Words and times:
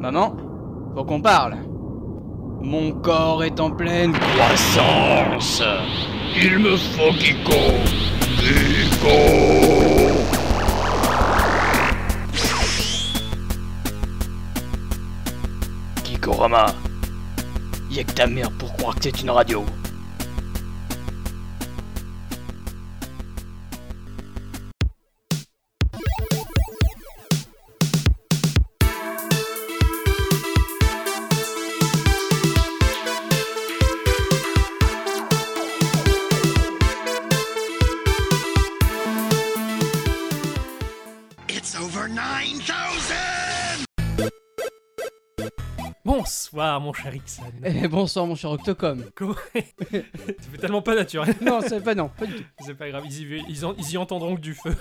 Maman, 0.00 0.32
faut 0.94 1.04
qu'on 1.04 1.20
parle. 1.20 1.56
Mon 2.60 2.92
corps 2.92 3.42
est 3.42 3.58
en 3.58 3.70
pleine 3.70 4.12
croissance. 4.12 5.62
Il 6.40 6.58
me 6.60 6.76
faut 6.76 7.12
Kiko 7.14 7.58
Kiko 8.38 9.18
Kikorama, 16.04 16.66
y'a 17.90 18.04
que 18.04 18.12
ta 18.12 18.26
mère 18.26 18.50
pour 18.52 18.72
croire 18.74 18.94
que 18.94 19.04
c'est 19.04 19.22
une 19.22 19.30
radio. 19.30 19.64
Bonsoir 46.58 46.80
mon 46.80 46.92
cher 46.92 47.14
Ixon. 47.14 47.42
Eh, 47.64 47.86
bonsoir 47.88 48.26
mon 48.26 48.34
cher 48.34 48.50
Octocom. 48.50 49.04
Comment 49.14 49.34
Tu 49.54 49.62
fais 49.92 50.58
tellement 50.58 50.82
pas 50.82 50.96
naturel. 50.96 51.32
non, 51.40 51.60
c'est 51.64 51.80
pas 51.84 51.94
non, 51.94 52.10
pas 52.18 52.26
du 52.26 52.34
tout. 52.34 52.42
C'est 52.66 52.74
pas 52.74 52.88
grave, 52.88 53.04
ils 53.06 53.22
y, 53.22 53.44
ils 53.48 53.64
en- 53.64 53.74
ils 53.78 53.92
y 53.92 53.96
entendront 53.96 54.34
que 54.34 54.40
du 54.40 54.54
feu. 54.54 54.74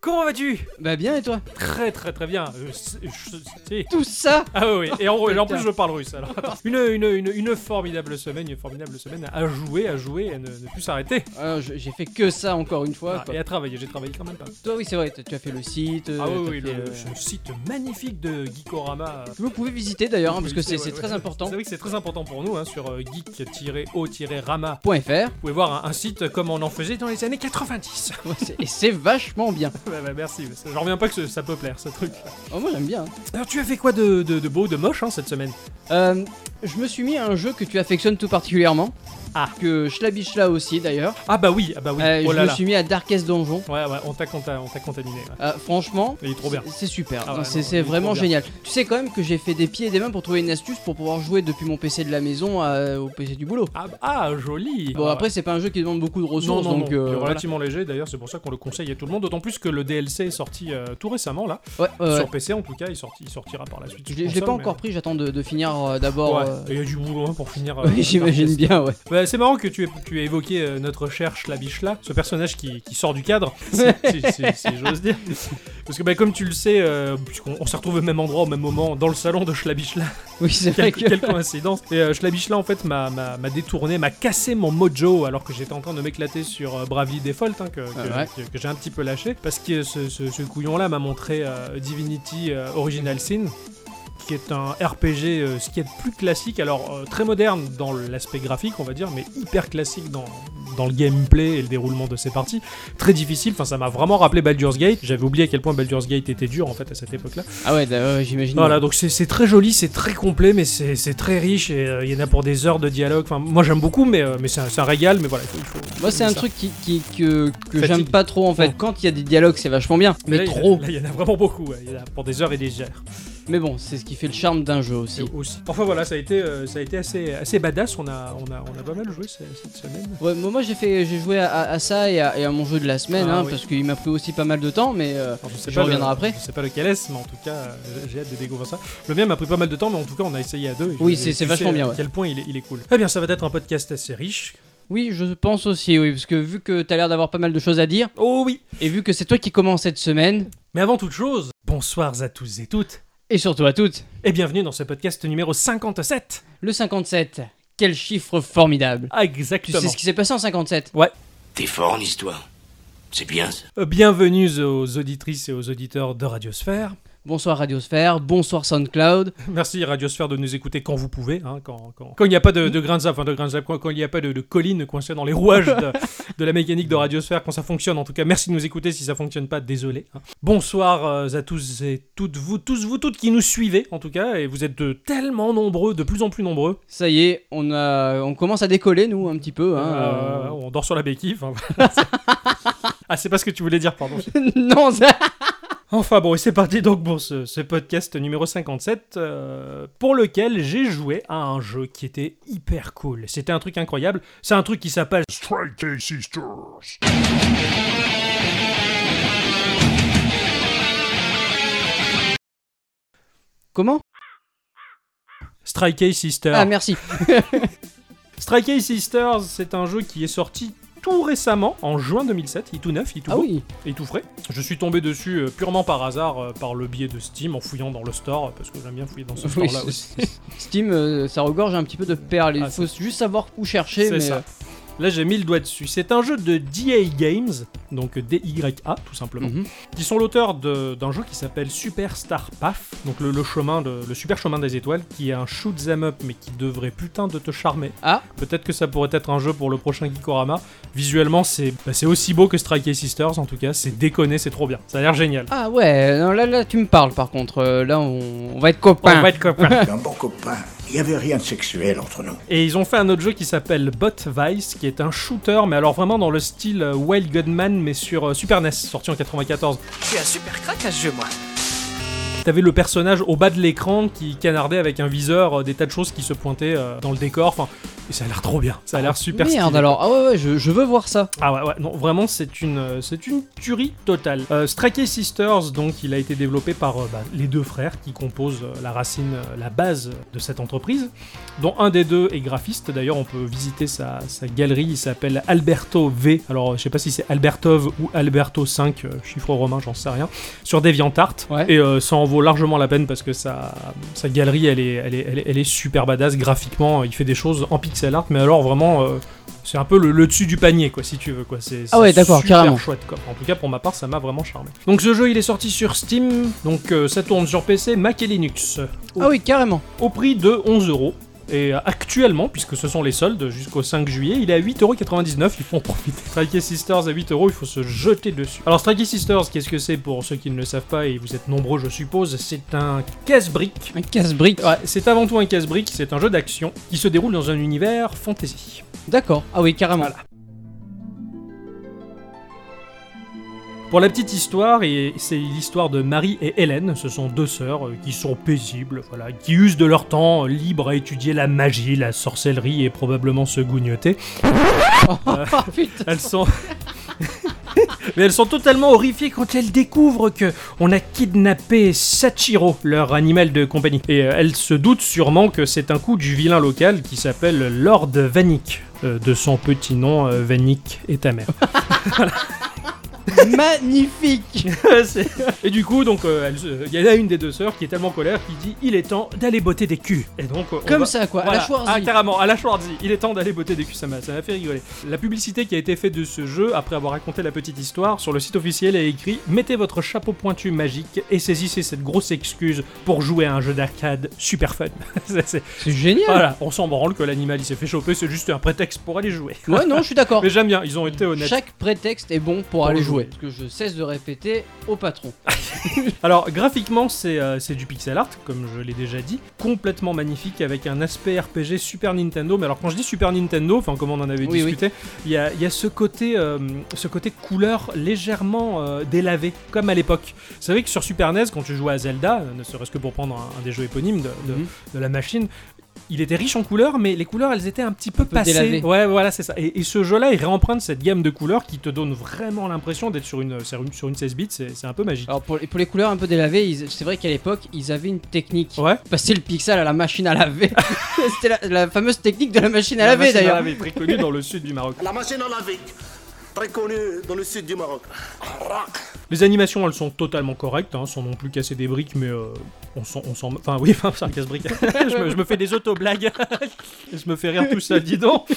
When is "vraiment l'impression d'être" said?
432.12-433.24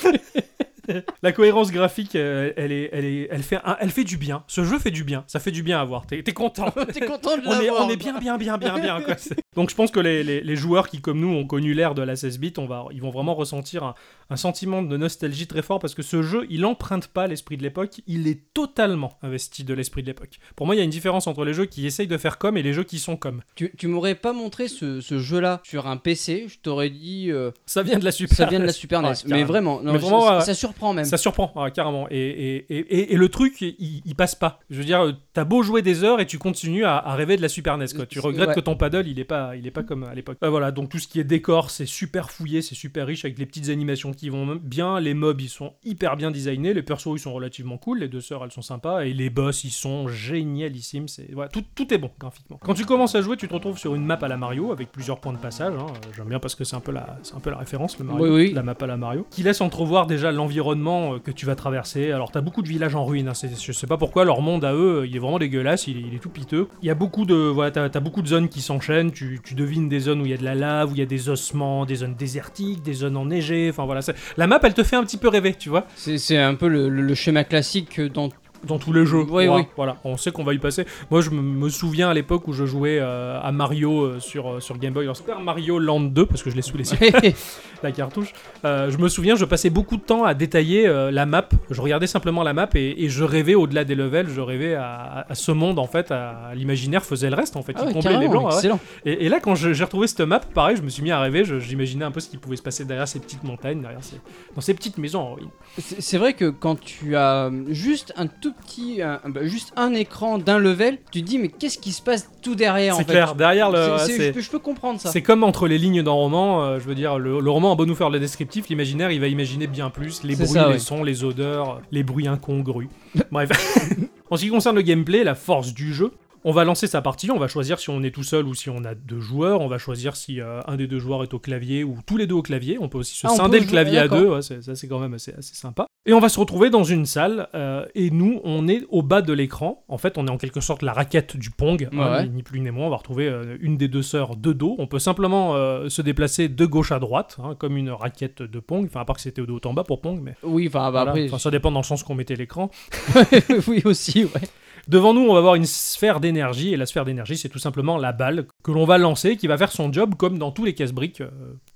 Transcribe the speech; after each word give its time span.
La 1.24 1.32
cohérence 1.32 1.72
graphique, 1.72 2.16
euh, 2.16 2.52
elle, 2.58 2.72
est, 2.72 2.90
elle, 2.94 3.06
est, 3.06 3.28
elle, 3.32 3.44
fait 3.44 3.58
un- 3.64 3.78
elle 3.80 3.90
fait 3.92 4.04
du 4.04 4.18
bien. 4.18 4.44
Ce 4.48 4.64
jeu 4.64 4.80
fait 4.80 4.92
du 4.92 5.04
bien. 5.04 5.24
Ça 5.28 5.40
fait 5.40 5.52
du 5.52 5.64
bien 5.64 5.80
à 5.80 5.84
voir. 5.86 6.06
T'es 6.06 6.24
content. 6.34 6.72
T'es 6.94 7.02
content 7.06 7.38
de 7.38 7.44
on 7.46 7.60
est, 7.62 7.70
on 7.70 7.90
est 7.90 7.96
bien, 7.98 8.18
bien, 8.20 8.38
bien, 8.38 8.58
bien, 8.58 8.80
bien. 8.80 9.02
quoi. 9.02 9.16
Donc 9.56 9.70
je 9.70 9.76
pense 9.76 9.92
que 9.92 10.00
les, 10.00 10.24
les- 10.24 10.42
les 10.42 10.56
joueurs 10.56 10.90
qui, 10.90 11.02
comme 11.02 11.20
nous, 11.20 11.30
ont 11.30 11.46
connu 11.46 11.74
l'ère 11.74 11.96
de 11.96 12.02
la 12.02 12.16
16 12.16 12.40
bits, 12.40 12.54
on 12.58 12.66
va, 12.66 12.86
ils 12.92 13.02
vont 13.02 13.10
vraiment 13.12 13.36
ressentir 13.36 13.84
un, 13.84 13.96
un 14.30 14.36
sentiment 14.36 14.82
de 14.82 14.98
nostalgie 14.98 15.48
très 15.48 15.62
fort 15.62 15.80
parce 15.80 15.96
que 15.96 16.02
ce 16.02 16.22
jeu, 16.22 16.46
il 16.50 16.66
emprunte 16.66 17.08
pas 17.08 17.28
l'esprit 17.28 17.58
de 17.58 17.64
l'époque, 17.64 18.02
il 18.08 18.28
est 18.28 18.40
totalement 18.54 19.18
investi 19.22 19.64
de 19.64 19.74
l'esprit 19.74 20.02
de 20.02 20.08
l'époque. 20.08 20.40
Pour 20.56 20.66
moi, 20.66 20.76
il 20.76 20.78
y 20.78 20.82
a 20.82 20.84
une 20.86 20.90
différence 20.90 21.28
entre 21.28 21.44
les 21.46 21.54
jeux 21.54 21.66
qui 21.66 21.86
essayent 21.86 22.08
de 22.08 22.18
faire 22.18 22.38
comme 22.38 22.58
et 22.58 22.64
les 22.64 22.74
jeux 22.74 22.84
qui 22.84 23.00
sont 23.00 23.18
comme. 23.18 23.42
Tu, 23.56 23.72
tu 23.78 23.88
m'aurais 23.88 24.16
pas 24.16 24.34
montré 24.34 24.68
ce, 24.68 25.02
ce 25.02 25.20
jeu-là 25.20 25.62
sur 25.64 25.88
un 25.88 25.98
PC, 25.98 26.46
je 26.48 26.58
t'aurais 26.60 26.90
dit 26.90 27.28
euh, 27.32 27.52
Ça 27.66 27.84
vient 27.84 28.00
de 28.00 28.06
la 28.06 28.12
Super 28.12 28.38
ça 28.38 28.46
vient 28.46 28.60
de 28.60 28.64
la 28.66 28.70
NES. 28.72 28.74
Super 28.74 29.02
NES. 29.02 29.08
Ouais, 29.10 29.14
mais 29.28 29.44
vraiment, 29.44 29.82
non, 29.82 29.92
Mais 29.94 30.00
je- 30.00 30.04
vraiment, 30.04 30.26
ça, 30.28 30.38
ouais. 30.38 30.44
ça 30.46 30.54
surprend 30.54 30.79
même. 30.94 31.06
Ça 31.06 31.18
surprend, 31.18 31.52
ouais, 31.56 31.72
carrément. 31.72 32.08
Et, 32.10 32.18
et, 32.18 32.56
et, 32.70 32.78
et- 32.80 33.14
et 33.14 33.18
le 33.18 33.30
truc, 33.30 33.62
il, 33.62 34.02
il 34.06 34.16
passe 34.16 34.36
pas. 34.36 34.60
Je 34.70 34.78
veux 34.78 34.86
dire, 34.86 35.16
t'as 35.34 35.44
beau 35.46 35.62
jouer 35.64 35.82
des 35.82 36.04
heures 36.04 36.20
et 36.20 36.26
tu 36.26 36.38
continues 36.38 36.86
à, 36.86 36.98
à 36.98 37.16
rêver 37.16 37.38
de 37.38 37.42
la 37.42 37.50
Super 37.50 37.78
NES. 37.78 37.86
Quoi. 37.96 38.06
Tu 38.06 38.20
regrettes 38.20 38.50
ouais. 38.50 38.56
que 38.56 38.60
ton 38.60 38.76
paddle, 38.76 39.08
il 39.08 39.20
est 39.20 39.24
pas, 39.26 39.56
il 39.56 39.66
est 39.68 39.72
pas 39.72 39.84
comme 39.84 40.04
à 40.04 40.14
l'époque. 40.16 40.38
Euh, 40.44 40.50
voilà, 40.50 40.72
donc 40.72 40.90
tout 40.90 41.00
ce 41.00 41.08
qui 41.08 41.20
est 41.20 41.24
décor, 41.24 41.70
c'est 41.70 41.86
super 41.86 42.32
fouillé, 42.32 42.62
c'est 42.62 42.76
super 42.76 43.08
riche 43.08 43.26
avec 43.26 43.38
les 43.40 43.46
petites 43.46 43.70
animations 43.70 44.12
qui 44.14 44.30
vont 44.30 44.56
bien. 44.62 45.00
Les 45.00 45.14
mobs, 45.14 45.42
ils 45.42 45.50
sont 45.50 45.74
hyper 45.84 46.16
bien 46.16 46.32
designés. 46.32 46.74
Les 46.74 46.84
persos, 46.84 47.10
ils 47.16 47.20
sont 47.20 47.34
relativement 47.34 47.78
cool. 47.78 48.00
Les 48.00 48.08
deux 48.08 48.22
sœurs, 48.22 48.44
elles 48.44 48.52
sont 48.52 48.62
sympas. 48.62 49.02
Et 49.06 49.14
les 49.14 49.30
boss, 49.30 49.64
ils 49.64 49.72
sont 49.72 50.08
génialissimes. 50.08 51.08
C'est, 51.08 51.32
voilà, 51.34 51.50
tout, 51.50 51.64
tout 51.76 51.94
est 51.94 51.98
bon 51.98 52.12
graphiquement. 52.20 52.58
Quand 52.64 52.74
tu 52.74 52.86
commences 52.86 53.16
à 53.16 53.22
jouer, 53.22 53.38
tu 53.38 53.48
te 53.48 53.54
retrouves 53.54 53.78
sur 53.78 53.96
une 53.96 54.06
map 54.06 54.20
à 54.22 54.28
la 54.28 54.38
Mario 54.38 54.72
avec 54.72 54.92
plusieurs 54.92 55.20
points 55.20 55.34
de 55.34 55.38
passage. 55.38 55.74
hein. 55.78 55.88
J'aime 56.16 56.28
bien 56.30 56.40
parce 56.40 56.56
que 56.56 56.64
c'est 56.64 56.76
un 56.76 56.80
peu 56.82 56.92
la, 56.92 57.18
c'est 57.24 57.36
un 57.36 57.40
peu 57.40 57.50
la 57.50 57.58
référence, 57.58 57.98
le 58.00 58.06
Mario, 58.06 58.24
Oui, 58.24 58.30
oui. 58.48 58.54
la 58.54 58.64
map 58.64 58.76
à 58.80 58.86
la 58.88 58.98
Mario, 58.98 59.26
qui 59.32 59.44
laisse 59.44 59.62
entrevoir 59.62 60.08
déjà 60.08 60.32
l'environnement 60.32 60.59
euh, 60.62 61.20
que 61.20 61.32
tu 61.32 61.46
vas 61.46 61.56
traverser. 61.56 62.12
Alors 62.12 62.32
t'as 62.32 62.42
beaucoup 62.42 62.62
de 62.62 62.68
villages 62.68 62.96
en 62.96 63.06
ruine, 63.06 63.28
hein, 63.30 63.34
je 63.62 63.72
sais 63.72 63.88
pas 63.88 63.98
pourquoi, 63.98 64.26
leur 64.26 64.42
monde 64.42 64.64
à 64.66 64.74
eux, 64.74 65.06
il 65.08 65.16
est 65.16 65.20
vraiment 65.20 65.40
dégueulasse, 65.40 65.88
il 65.88 66.06
il 66.08 66.16
est 66.16 66.20
tout 66.20 66.30
piteux. 66.30 66.68
Il 66.82 66.88
y 66.88 66.92
a 66.92 66.96
beaucoup 66.96 67.26
de, 67.26 67.36
voilà, 67.36 67.72
t'as 67.72 67.84
as 67.86 68.00
beaucoup 68.00 68.22
de 68.22 68.28
zones 68.28 68.50
qui 68.50 68.62
s'enchaînent, 68.62 69.12
tu, 69.12 69.40
devines 69.56 69.90
des 69.90 70.00
zones 70.00 70.22
où 70.22 70.26
il 70.26 70.32
y 70.32 70.34
a 70.34 70.38
de 70.38 70.44
la 70.46 70.56
lave, 70.56 70.92
où 70.92 70.96
il 70.96 71.00
y 71.00 71.04
a 71.04 71.06
des 71.06 71.30
ossements, 71.30 71.86
des 71.86 71.96
zones 71.96 72.16
désertiques, 72.16 72.82
des 72.82 72.94
zones 72.94 73.18
enneigées, 73.18 73.70
enfin 73.70 73.86
voilà. 73.86 74.02
La 74.38 74.48
map, 74.48 74.60
elle 74.64 74.74
te 74.74 74.84
fait 74.84 74.96
un 74.96 75.04
petit 75.04 75.18
peu 75.18 75.28
rêver, 75.28 75.54
tu 75.54 75.70
vois 75.70 75.86
C'est 75.96 76.38
un 76.38 76.56
peu 76.56 76.68
le, 76.68 76.90
le- 76.90 77.02
le 77.02 77.16
schéma 77.16 77.44
classique 77.44 78.00
dans. 78.02 78.30
Dans 78.66 78.78
tous 78.78 78.94
les 78.94 79.06
jeux. 79.06 79.22
Oui, 79.30 79.46
Voilà, 79.46 79.56
oui. 79.56 79.68
Voilà, 79.76 79.98
on 80.04 80.18
sait 80.18 80.32
qu'on 80.32 80.44
va 80.44 80.54
y 80.54 80.60
passer. 80.60 80.86
Moi, 81.10 81.22
je 81.22 81.30
me, 81.30 81.70
souviens 81.70 82.10
à 82.10 82.14
l'époque 82.14 82.48
où 82.48 82.54
je 82.54 82.66
jouais 82.66 82.98
euh, 83.00 83.40
à 83.42 83.52
Mario 83.52 84.02
euh, 84.02 84.20
sur, 84.20 84.50
euh, 84.50 84.60
sur 84.60 84.78
Game 84.78 84.94
Boy, 84.94 85.04
alors 85.04 85.16
Super 85.16 85.40
Mario 85.40 85.80
Land 85.80 86.02
2, 86.02 86.26
parce 86.26 86.44
que 86.44 86.50
je 86.50 86.56
l'ai 86.56 86.62
sous 86.62 86.78
les 86.78 86.92
yeux, 86.92 86.98
la 87.84 87.92
cartouche. 87.92 88.34
Je 88.64 88.98
me 88.98 89.08
souviens, 89.08 89.36
je 89.36 89.46
passais 89.46 89.70
beaucoup 89.70 89.98
de 89.98 90.02
temps 90.02 90.24
à 90.24 90.34
détailler 90.34 90.88
la 91.12 91.26
map. 91.26 91.48
Je 91.70 91.82
regardais 91.82 92.08
simplement 92.08 92.44
la 92.44 92.54
map 92.54 92.70
et, 92.76 93.06
et 93.06 93.10
je 93.10 93.24
rêvais 93.24 93.56
au-delà 93.56 93.84
des 93.84 93.96
levels, 93.96 94.28
je 94.30 94.42
rêvais 94.42 94.76
à, 94.76 95.26
à 95.30 95.36
ce 95.36 95.52
monde 95.52 95.80
en 95.80 95.88
fait, 95.88 96.12
à, 96.12 96.52
l'imaginaire 96.56 97.04
faisait 97.04 97.30
le 97.30 97.36
reste 97.36 97.56
en 97.56 97.62
fait, 97.62 97.74
Ah 97.76 97.82
il 97.84 97.88
ouais, 97.88 97.94
comblait 97.94 98.18
les 98.20 98.28
blancs. 98.28 98.52
ouais. 98.52 98.70
Et, 99.06 99.26
et 99.26 99.30
là, 99.30 99.40
quand 99.40 99.56
j'ai 99.56 99.84
retrouvé 99.84 100.08
cette 100.08 100.22
map, 100.22 100.40
pareil, 100.40 100.76
je 100.78 100.82
me 100.82 100.90
suis 100.90 101.04
mis 101.04 101.12
à 101.12 101.20
rêver, 101.20 101.44
j'imaginais 101.60 102.06
un 102.06 102.12
peu 102.12 102.20
ce 102.20 102.30
qui 102.30 102.38
pouvait 102.38 102.56
se 102.58 102.62
passer 102.62 102.86
derrière 102.86 103.08
ces 103.08 103.20
petites 103.20 103.44
montagnes, 103.44 103.82
derrière 103.82 104.04
ces, 104.04 104.20
dans 104.56 104.62
ces 104.62 104.74
petites 104.74 104.98
maisons 104.98 105.22
en 105.22 105.34
ruine. 105.36 105.50
C'est 105.78 106.18
vrai 106.18 106.34
que 106.34 106.50
quand 106.50 106.80
tu 106.80 107.16
as 107.16 107.50
juste 107.70 108.14
un 108.18 108.28
tout 108.28 108.49
petit, 108.52 109.02
un- 109.02 109.20
bah, 109.26 109.46
juste 109.46 109.72
un 109.76 109.94
écran 109.94 110.38
d'un 110.38 110.58
level, 110.58 110.98
tu 111.12 111.22
te 111.22 111.28
dis 111.28 111.38
mais 111.40 111.48
qu'est-ce 111.50 111.78
qui 111.78 111.92
se 111.92 112.02
passe 112.02 112.30
tout 112.42 112.56
derrière 112.56 112.96
en 112.96 112.98
C'est 113.00 113.04
fait 113.06 113.12
clair, 113.14 113.36
derrière 113.36 113.70
le. 113.72 113.98
C'est- 114.00 114.28
je, 114.28 114.32
peux, 114.34 114.42
je 114.42 114.50
peux 114.50 114.60
comprendre 114.60 115.00
ça. 115.00 115.10
C'est 115.12 115.22
comme 115.22 115.44
entre 115.44 115.68
les 115.68 115.78
lignes 115.78 116.04
d'un 116.04 116.12
roman, 116.12 116.64
euh, 116.64 116.80
je 116.80 116.86
veux 116.86 116.96
dire, 116.96 117.18
le, 117.20 117.40
le 117.40 117.50
roman 117.52 117.72
a 117.72 117.76
beau 117.76 117.86
nous 117.86 117.96
faire 117.96 118.10
le 118.10 118.20
descriptif, 118.20 118.70
l'imaginaire 118.70 119.12
il 119.12 119.20
va 119.22 119.28
imaginer 119.28 119.68
bien 119.68 119.90
plus 119.90 120.24
les 120.24 120.36
bruits, 120.36 120.48
ça, 120.48 120.68
les 120.68 120.74
ouais. 120.74 120.80
sons, 120.80 121.04
les 121.04 121.24
odeurs, 121.24 121.82
les 121.92 122.04
bruits 122.04 122.28
incongrus. 122.28 122.88
Bref. 123.32 123.50
en 124.30 124.38
ce 124.38 124.44
qui 124.44 124.50
concerne 124.50 124.76
le 124.76 124.82
gameplay, 124.82 125.24
la 125.24 125.36
force 125.36 125.74
du 125.74 125.94
jeu, 125.94 126.12
on 126.44 126.52
va 126.52 126.64
lancer 126.64 126.88
sa 126.88 127.02
partie, 127.02 127.32
on 127.32 127.38
va 127.40 127.48
choisir 127.48 127.80
si 127.80 127.90
on 127.90 128.02
est 128.04 128.12
tout 128.12 128.24
seul 128.24 128.46
ou 128.46 128.54
si 128.54 128.70
on 128.70 128.84
a 128.86 128.96
deux 128.96 129.20
joueurs, 129.20 129.62
on 129.62 129.68
va 129.68 129.78
choisir 129.78 130.16
si 130.16 130.40
euh, 130.42 130.62
un 130.68 130.76
des 130.76 130.88
deux 130.88 131.00
joueurs 131.00 131.24
est 131.24 131.34
au 131.34 131.40
clavier 131.40 131.84
ou 131.84 131.98
tous 132.06 132.18
les 132.18 132.28
deux 132.28 132.36
au 132.36 132.42
clavier, 132.42 132.78
on 132.80 132.90
peut 132.90 132.98
aussi 133.00 133.16
se 133.16 133.28
Ah, 133.28 133.32
scinder 133.32 133.60
le 133.60 133.66
clavier 133.66 133.98
à 134.00 134.08
deux, 134.08 134.28
ouais, 134.28 134.42
ça 134.42 134.76
c'est 134.76 134.88
quand 134.88 135.00
même 135.00 135.14
assez, 135.14 135.34
assez 135.38 135.56
sympa. 135.56 135.86
Et 136.06 136.14
on 136.14 136.20
va 136.20 136.30
se 136.30 136.40
retrouver 136.40 136.70
dans 136.70 136.84
une 136.84 137.06
salle, 137.06 137.48
euh, 137.56 137.86
et 137.96 138.10
nous 138.10 138.40
on 138.44 138.68
est 138.68 138.84
au 138.90 139.02
bas 139.04 139.22
de 139.22 139.34
l'écran, 139.34 139.84
en 139.88 139.98
fait 139.98 140.18
on 140.18 140.28
est 140.28 140.32
en 140.32 140.38
quelque 140.38 140.62
sorte 140.62 140.82
la 140.82 140.94
raquette 140.94 141.38
du 141.38 141.50
Pong, 141.52 141.88
hein, 141.92 142.12
Ouais. 142.20 142.28
ni, 142.28 142.42
plus 142.44 142.60
ni 142.62 142.72
moins, 142.72 142.88
on 142.88 142.90
va 142.90 142.96
retrouver 142.98 143.28
euh, 143.28 143.58
une 143.60 143.78
des 143.78 143.88
deux 143.88 144.02
sœurs 144.02 144.36
de 144.36 144.54
dos, 144.54 144.76
on 144.80 144.88
peut 144.88 145.00
simplement 145.00 145.54
se 145.90 146.02
déplacer 146.02 146.48
de 146.50 146.66
gauche 146.66 146.92
à 146.92 147.00
droite, 147.00 147.38
hein, 147.44 147.56
comme 147.58 147.78
une 147.78 147.92
raquette 147.92 148.42
de 148.42 148.60
Pong, 148.60 148.86
enfin 148.86 149.02
à 149.02 149.06
part 149.06 149.16
que 149.18 149.22
c'était 149.22 149.42
de 149.46 149.52
haut 149.52 149.60
en 149.66 149.74
bas 149.74 149.84
pour 149.84 150.02
Pong, 150.02 150.20
mais... 150.24 150.36
Oui, 150.44 150.68
enfin 150.68 150.80
bah, 150.86 150.90
voilà. 150.92 151.12
après, 151.12 151.26
Enfin, 151.26 151.38
ça 151.38 151.52
dépend 151.52 151.72
dans 151.72 151.80
le 151.82 151.86
sens 151.86 152.04
qu'on 152.04 152.16
mettait 152.16 152.36
l'écran. 152.36 152.70
oui 153.68 153.82
aussi, 153.86 154.24
ouais. 154.24 154.42
Devant 154.90 155.14
nous, 155.14 155.22
on 155.22 155.34
va 155.34 155.38
avoir 155.40 155.54
une 155.54 155.68
sphère 155.68 156.20
d'énergie, 156.20 156.74
et 156.74 156.78
la 156.78 156.88
sphère 156.88 157.06
d'énergie, 157.06 157.38
c'est 157.38 157.48
tout 157.48 157.60
simplement 157.60 157.98
la 158.00 158.12
balle 158.12 158.48
que 158.64 158.72
l'on 158.72 158.86
va 158.86 158.98
lancer, 158.98 159.38
qui 159.38 159.46
va 159.46 159.56
faire 159.56 159.72
son 159.72 159.94
job 159.94 160.16
comme 160.16 160.40
dans 160.40 160.50
tous 160.52 160.66
les 160.66 160.74
casse-briques, 160.74 161.22
euh, 161.22 161.30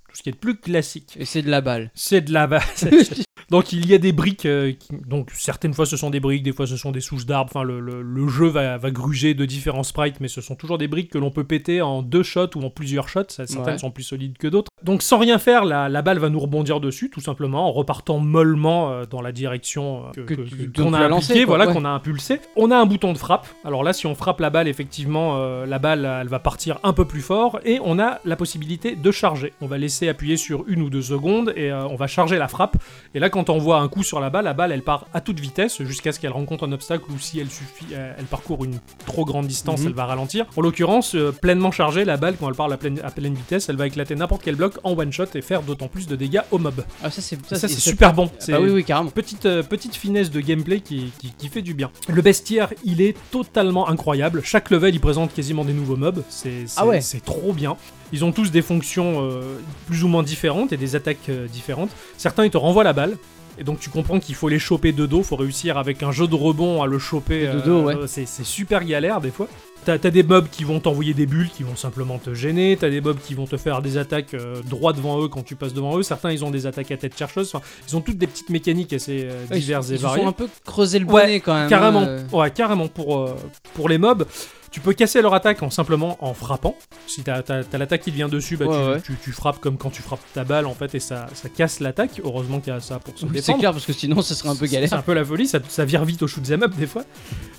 tout 0.10 0.15
ce 0.15 0.24
qui 0.24 0.29
est 0.29 0.32
de 0.32 0.38
plus 0.38 0.58
classique. 0.58 1.15
Et 1.20 1.25
c'est 1.25 1.43
de 1.43 1.50
la 1.51 1.62
balle. 1.62 1.91
C'est 1.93 2.22
de 2.22 2.34
la 2.34 2.48
balle. 2.48 2.63
donc 3.51 3.72
il 3.72 3.86
y 3.88 3.93
a 3.93 4.00
des 4.00 4.13
briques, 4.13 4.48
euh, 4.48 4.72
qui- 4.72 4.89
donc 5.08 5.29
certaines 5.36 5.75
fois 5.75 5.86
ce 5.86 5.96
sont 5.96 6.10
des 6.10 6.20
briques, 6.20 6.41
des 6.41 6.53
fois 6.53 6.65
ce 6.65 6.75
sont 6.75 6.91
des 6.91 7.01
souches 7.01 7.27
d'arbres, 7.27 7.51
enfin 7.53 7.63
le, 7.63 7.79
le- 7.79 8.01
le 8.01 8.27
jeu 8.29 8.48
va, 8.48 8.79
va 8.79 8.89
gruger 8.89 9.36
de 9.36 9.46
différents 9.46 9.84
sprites, 9.84 10.20
mais 10.20 10.27
ce 10.27 10.41
sont 10.41 10.55
toujours 10.55 10.79
des 10.79 10.88
briques 10.88 11.12
que 11.12 11.20
l'on 11.20 11.29
peut 11.29 11.43
péter 11.43 11.84
en 11.84 12.01
deux 12.01 12.24
shots 12.24 12.55
ou 12.58 12.63
en 12.63 12.72
plusieurs 12.72 13.10
shots, 13.10 13.25
certaines 13.29 13.63
Ouais. 13.63 13.77
sont 13.77 13.91
plus 13.91 14.03
solides 14.03 14.39
que 14.39 14.48
d'autres. 14.48 14.72
Donc 14.84 15.02
sans 15.02 15.18
rien 15.18 15.38
faire, 15.40 15.63
la, 15.66 15.88
la 15.88 16.02
balle 16.02 16.20
va 16.20 16.30
nous 16.30 16.40
rebondir 16.40 16.80
dessus, 16.82 17.10
tout 17.10 17.22
simplement, 17.22 17.68
en 17.68 17.72
repartant 17.72 18.20
mollement 18.20 18.92
euh, 18.92 19.06
dans 19.10 19.22
la 19.22 19.32
direction 19.32 20.04
euh, 20.08 20.12
que- 20.12 20.22
Que 20.22 20.34
que- 20.34 20.42
que- 20.42 20.82
qu'on 20.82 20.92
dont 20.92 20.94
a 20.94 21.08
lancé, 21.08 21.46
voilà, 21.46 21.68
ouais. 21.68 21.74
qu'on 21.74 21.86
a 21.86 21.90
impulsé. 21.90 22.42
On 22.56 22.70
a 22.70 22.75
un 22.78 22.86
bouton 22.86 23.13
de 23.13 23.18
frappe, 23.18 23.48
alors 23.63 23.84
là 23.84 23.94
si 23.94 24.08
on 24.08 24.16
frappe 24.16 24.40
la 24.42 24.50
balle, 24.50 24.68
effectivement, 24.68 25.38
euh, 25.38 25.66
la 25.66 25.80
balle 25.80 26.06
elle 26.22 26.28
va 26.28 26.40
partir 26.40 26.80
un 26.84 26.92
peu 26.94 27.06
plus 27.06 27.22
fort, 27.22 27.60
et 27.63 27.80
on 27.84 27.98
a 28.00 28.20
la 28.25 28.36
possibilité 28.36 28.96
de 28.96 29.12
charger. 29.12 29.54
On 29.62 29.68
va 29.68 29.78
laisser 29.78 30.10
appuyer 30.10 30.36
sur 30.38 30.66
une 30.68 30.82
ou 30.82 30.90
deux 30.90 31.02
secondes, 31.02 31.54
et 31.56 31.72
euh, 31.72 31.86
on 31.88 31.96
va 31.96 32.08
charger 32.08 32.38
la 32.38 32.48
frappe, 32.50 32.75
et 33.16 33.20
là, 33.20 33.30
quand 33.30 33.50
on 33.50 33.58
voit 33.60 33.80
un 33.80 33.88
coup 33.88 34.04
sur 34.04 34.20
la 34.20 34.30
balle, 34.30 34.44
la 34.46 34.54
balle 34.54 34.72
elle 34.74 34.82
part 34.84 35.06
à 35.13 35.22
toute 35.22 35.40
vitesse 35.40 35.82
jusqu'à 35.84 36.12
ce 36.12 36.20
qu'elle 36.20 36.32
rencontre 36.34 36.68
un 36.68 36.72
obstacle 36.74 37.06
ou 37.10 37.18
si 37.20 37.40
elle 37.40 37.50
suffit, 37.50 37.86
elle 37.94 38.25
parcourt 38.25 38.66
une 38.66 38.80
trop 39.06 39.24
grande 39.24 39.48
distance, 39.48 39.82
Mhm. 39.82 39.88
elle 39.88 39.94
va 39.94 40.06
ralentir. 40.06 40.46
En 40.58 40.62
l'occurrence, 40.62 41.16
euh, 41.16 41.32
pleinement 41.32 41.72
chargée, 41.72 42.04
la 42.06 42.18
balle 42.18 42.36
quand 42.40 42.50
elle 42.50 42.56
part 42.56 42.72
à 42.72 42.78
pleine, 42.78 43.00
à 43.04 43.12
pleine 43.12 43.34
vitesse, 43.34 43.70
elle 43.70 43.78
va 43.78 43.88
éclater 43.88 44.16
n'importe 44.16 44.42
quel 44.44 44.56
bloc 44.56 44.73
en 44.84 44.98
one 44.98 45.12
shot 45.12 45.25
et 45.36 45.42
faire 45.42 45.62
d'autant 45.63 45.88
plus 45.88 46.08
de 46.08 46.15
dégâts 46.15 46.42
au 46.51 46.58
mob. 46.58 46.84
Ah 47.03 47.10
ça 47.12 47.22
c'est 47.22 47.38
Ça, 47.48 47.56
c'est 47.58 47.68
super 47.70 48.13
bon. 48.13 48.30
Ah 48.42 48.51
bah 48.53 48.60
oui 48.62 48.70
oui 48.70 48.84
carrément. 48.84 49.10
Petite, 49.10 49.46
euh, 49.46 49.63
petite 49.63 49.96
finesse 49.96 50.32
de 50.32 50.39
gameplay 50.39 50.80
qui, 50.82 51.12
qui, 51.20 51.32
qui 51.38 51.48
fait 51.50 51.62
du 51.62 51.74
bien. 51.74 51.92
Le 52.08 52.22
bestiaire, 52.22 52.74
il 52.84 53.01
est 53.01 53.15
totalement 53.32 53.89
incroyable. 53.89 54.42
Chaque 54.44 54.70
level, 54.70 54.94
il 54.96 55.00
présente 55.00 55.34
quasiment 55.34 55.65
des 55.65 55.74
nouveaux 55.74 55.98
mobs. 55.98 56.24
C'est 56.30 56.68
c'est- 56.68 56.75
Ah 56.77 56.86
ouais. 56.86 57.01
c'est 57.01 57.24
trop 57.24 57.53
bien. 57.53 57.77
Ils 58.12 58.24
ont 58.24 58.32
tous 58.32 58.51
des 58.51 58.62
fonctions 58.62 59.22
euh, 59.30 59.58
plus 59.88 60.03
ou 60.03 60.08
moins 60.08 60.24
différentes 60.24 60.72
et 60.74 60.77
des 60.77 60.96
attaques 60.96 61.30
euh, 61.30 61.48
différentes. 61.48 61.89
Certains, 62.18 62.46
ils 62.46 62.51
te 62.51 62.58
renvoient 62.58 62.84
la 62.84 62.94
balle. 62.94 63.18
Et 63.60 63.63
donc 63.63 63.80
tu 63.80 63.92
comprends 63.92 64.20
qu'il 64.20 64.34
faut 64.34 64.50
les 64.50 64.58
choper 64.58 64.94
de 64.94 65.06
dos, 65.06 65.22
faut 65.22 65.36
réussir 65.36 65.77
avec 65.77 66.01
un 66.01 66.12
jeu 66.12 66.27
de 66.27 66.34
rebond 66.34 66.82
à 66.82 66.88
le 66.88 66.98
choper. 66.98 67.46
De 67.48 67.60
dos, 67.62 67.82
ouais. 67.84 67.96
C'est 68.08 68.25
c'est 68.25 68.44
super 68.44 68.84
galère 68.84 69.22
des 69.22 69.30
fois. 69.30 69.48
T'as 69.86 69.98
des 69.98 70.24
mobs 70.24 70.48
qui 70.50 70.63
vont 70.63 70.80
t'envoyer 70.80 71.13
des 71.13 71.25
bulles, 71.25 71.50
qui 71.50 71.63
vont 71.63 71.75
simplement 71.75 72.18
te 72.18 72.34
gêner. 72.34 72.78
T'as 72.80 72.90
des 72.90 73.02
mobs 73.02 73.18
qui 73.20 73.34
vont 73.34 73.46
te 73.46 73.58
faire 73.58 73.82
des 73.82 73.98
attaques 73.98 74.34
euh, 74.34 74.62
droit 74.70 74.94
devant 74.94 75.22
eux 75.24 75.28
quand 75.28 75.44
tu 75.44 75.56
passes 75.56 75.74
devant 75.74 75.98
eux. 75.98 76.04
Certains, 76.04 76.32
ils 76.32 76.44
ont 76.46 76.52
des 76.52 76.66
attaques 76.68 76.92
à 76.92 76.98
tête 76.98 77.18
chercheuse. 77.18 77.52
Enfin, 77.54 77.66
ils 77.88 77.96
ont 77.96 78.02
toutes 78.02 78.18
des 78.18 78.28
petites 78.28 78.50
mécaniques 78.50 78.94
assez 78.94 79.24
euh, 79.25 79.32
Ouais, 79.52 79.58
ils- 79.58 79.60
diverses 79.62 79.90
ils 79.90 79.96
et 79.96 79.98
variées. 79.98 80.22
sont 80.24 80.30
un 80.30 80.34
peu 80.34 80.48
creusé 80.66 81.00
le 81.00 81.06
Ouais, 81.06 81.22
bonnet 81.24 81.40
quand 81.40 81.54
même. 81.54 81.70
Carrément, 81.70 82.02
hein, 82.02 82.08
euh. 82.08 82.24
ouais, 82.32 82.52
carrément 82.52 82.88
pour, 82.88 83.30
pour 83.74 83.90
les 83.90 83.98
mobs. 83.98 84.25
Tu 84.74 84.80
peux 84.80 84.94
casser 84.94 85.22
leur 85.22 85.36
attaque 85.36 85.62
en 85.62 85.70
simplement 85.70 86.18
en 86.20 86.34
frappant. 86.34 86.75
Si 87.06 87.22
t'as 87.22 87.44
t'as- 87.44 87.63
t'as 87.63 87.77
l'attaque 87.77 88.01
qui 88.01 88.10
te 88.12 88.15
vient 88.15 88.27
dessus, 88.27 88.58
bah, 88.58 88.65
Ouais, 88.65 88.74
tu, 88.75 88.89
ouais. 88.89 89.01
Tu, 89.01 89.15
tu 89.24 89.32
frappes 89.32 89.60
comme 89.60 89.77
quand 89.77 89.92
tu 89.92 90.01
frappes 90.01 90.20
ta 90.34 90.44
balle 90.44 90.65
en 90.65 90.74
fait 90.74 90.96
et 90.96 91.00
ça, 91.00 91.27
ça 91.36 91.48
casse 91.48 91.80
l'attaque. 91.80 92.20
Heureusement 92.24 92.60
qu'il 92.60 92.74
y 92.74 92.75
a 92.75 92.80
ça 92.80 92.98
pour 92.98 93.13
se 93.15 93.25
C'est 93.27 93.32
défendre. 93.32 93.60
clair 93.60 93.72
parce 93.72 93.86
que 93.86 93.94
sinon 93.94 94.22
ce 94.24 94.34
serait 94.34 94.50
un 94.50 94.56
peu 94.56 94.65
C'est 94.65 94.74
galère. 94.74 94.92
un 94.96 95.01
peu 95.03 95.13
la 95.13 95.24
folie, 95.24 95.48
ça, 95.48 95.60
ça 95.70 95.86
vire 95.86 96.03
vite 96.06 96.24
au 96.24 96.27
shoot 96.27 96.44
'em 96.51 96.63
up 96.63 96.74
des 96.75 96.88
fois. 96.88 97.03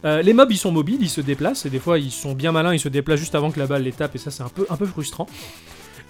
Euh, 0.05 0.23
les 0.23 0.33
mobs 0.33 0.51
ils 0.51 0.59
sont 0.59 0.73
mobiles, 0.73 0.99
ils 1.01 1.09
se 1.09 1.21
déplacent 1.21 1.65
et 1.67 1.71
des 1.71 1.79
fois 1.79 2.01
ils 2.01 2.11
sont 2.11 2.33
bien 2.33 2.51
malins, 2.51 2.75
ils 2.75 2.81
se 2.81 2.89
déplacent 2.89 3.21
juste 3.21 3.37
avant 3.37 3.53
que 3.53 3.61
la 3.61 3.67
balle 3.69 3.85
les 3.85 3.93
tape 3.93 4.17
et 4.17 4.19
ça 4.19 4.33
c'est 4.33 4.43
un 4.43 4.49
peu, 4.49 4.67
un 4.69 4.77
peu 4.77 4.85
frustrant. 4.87 5.29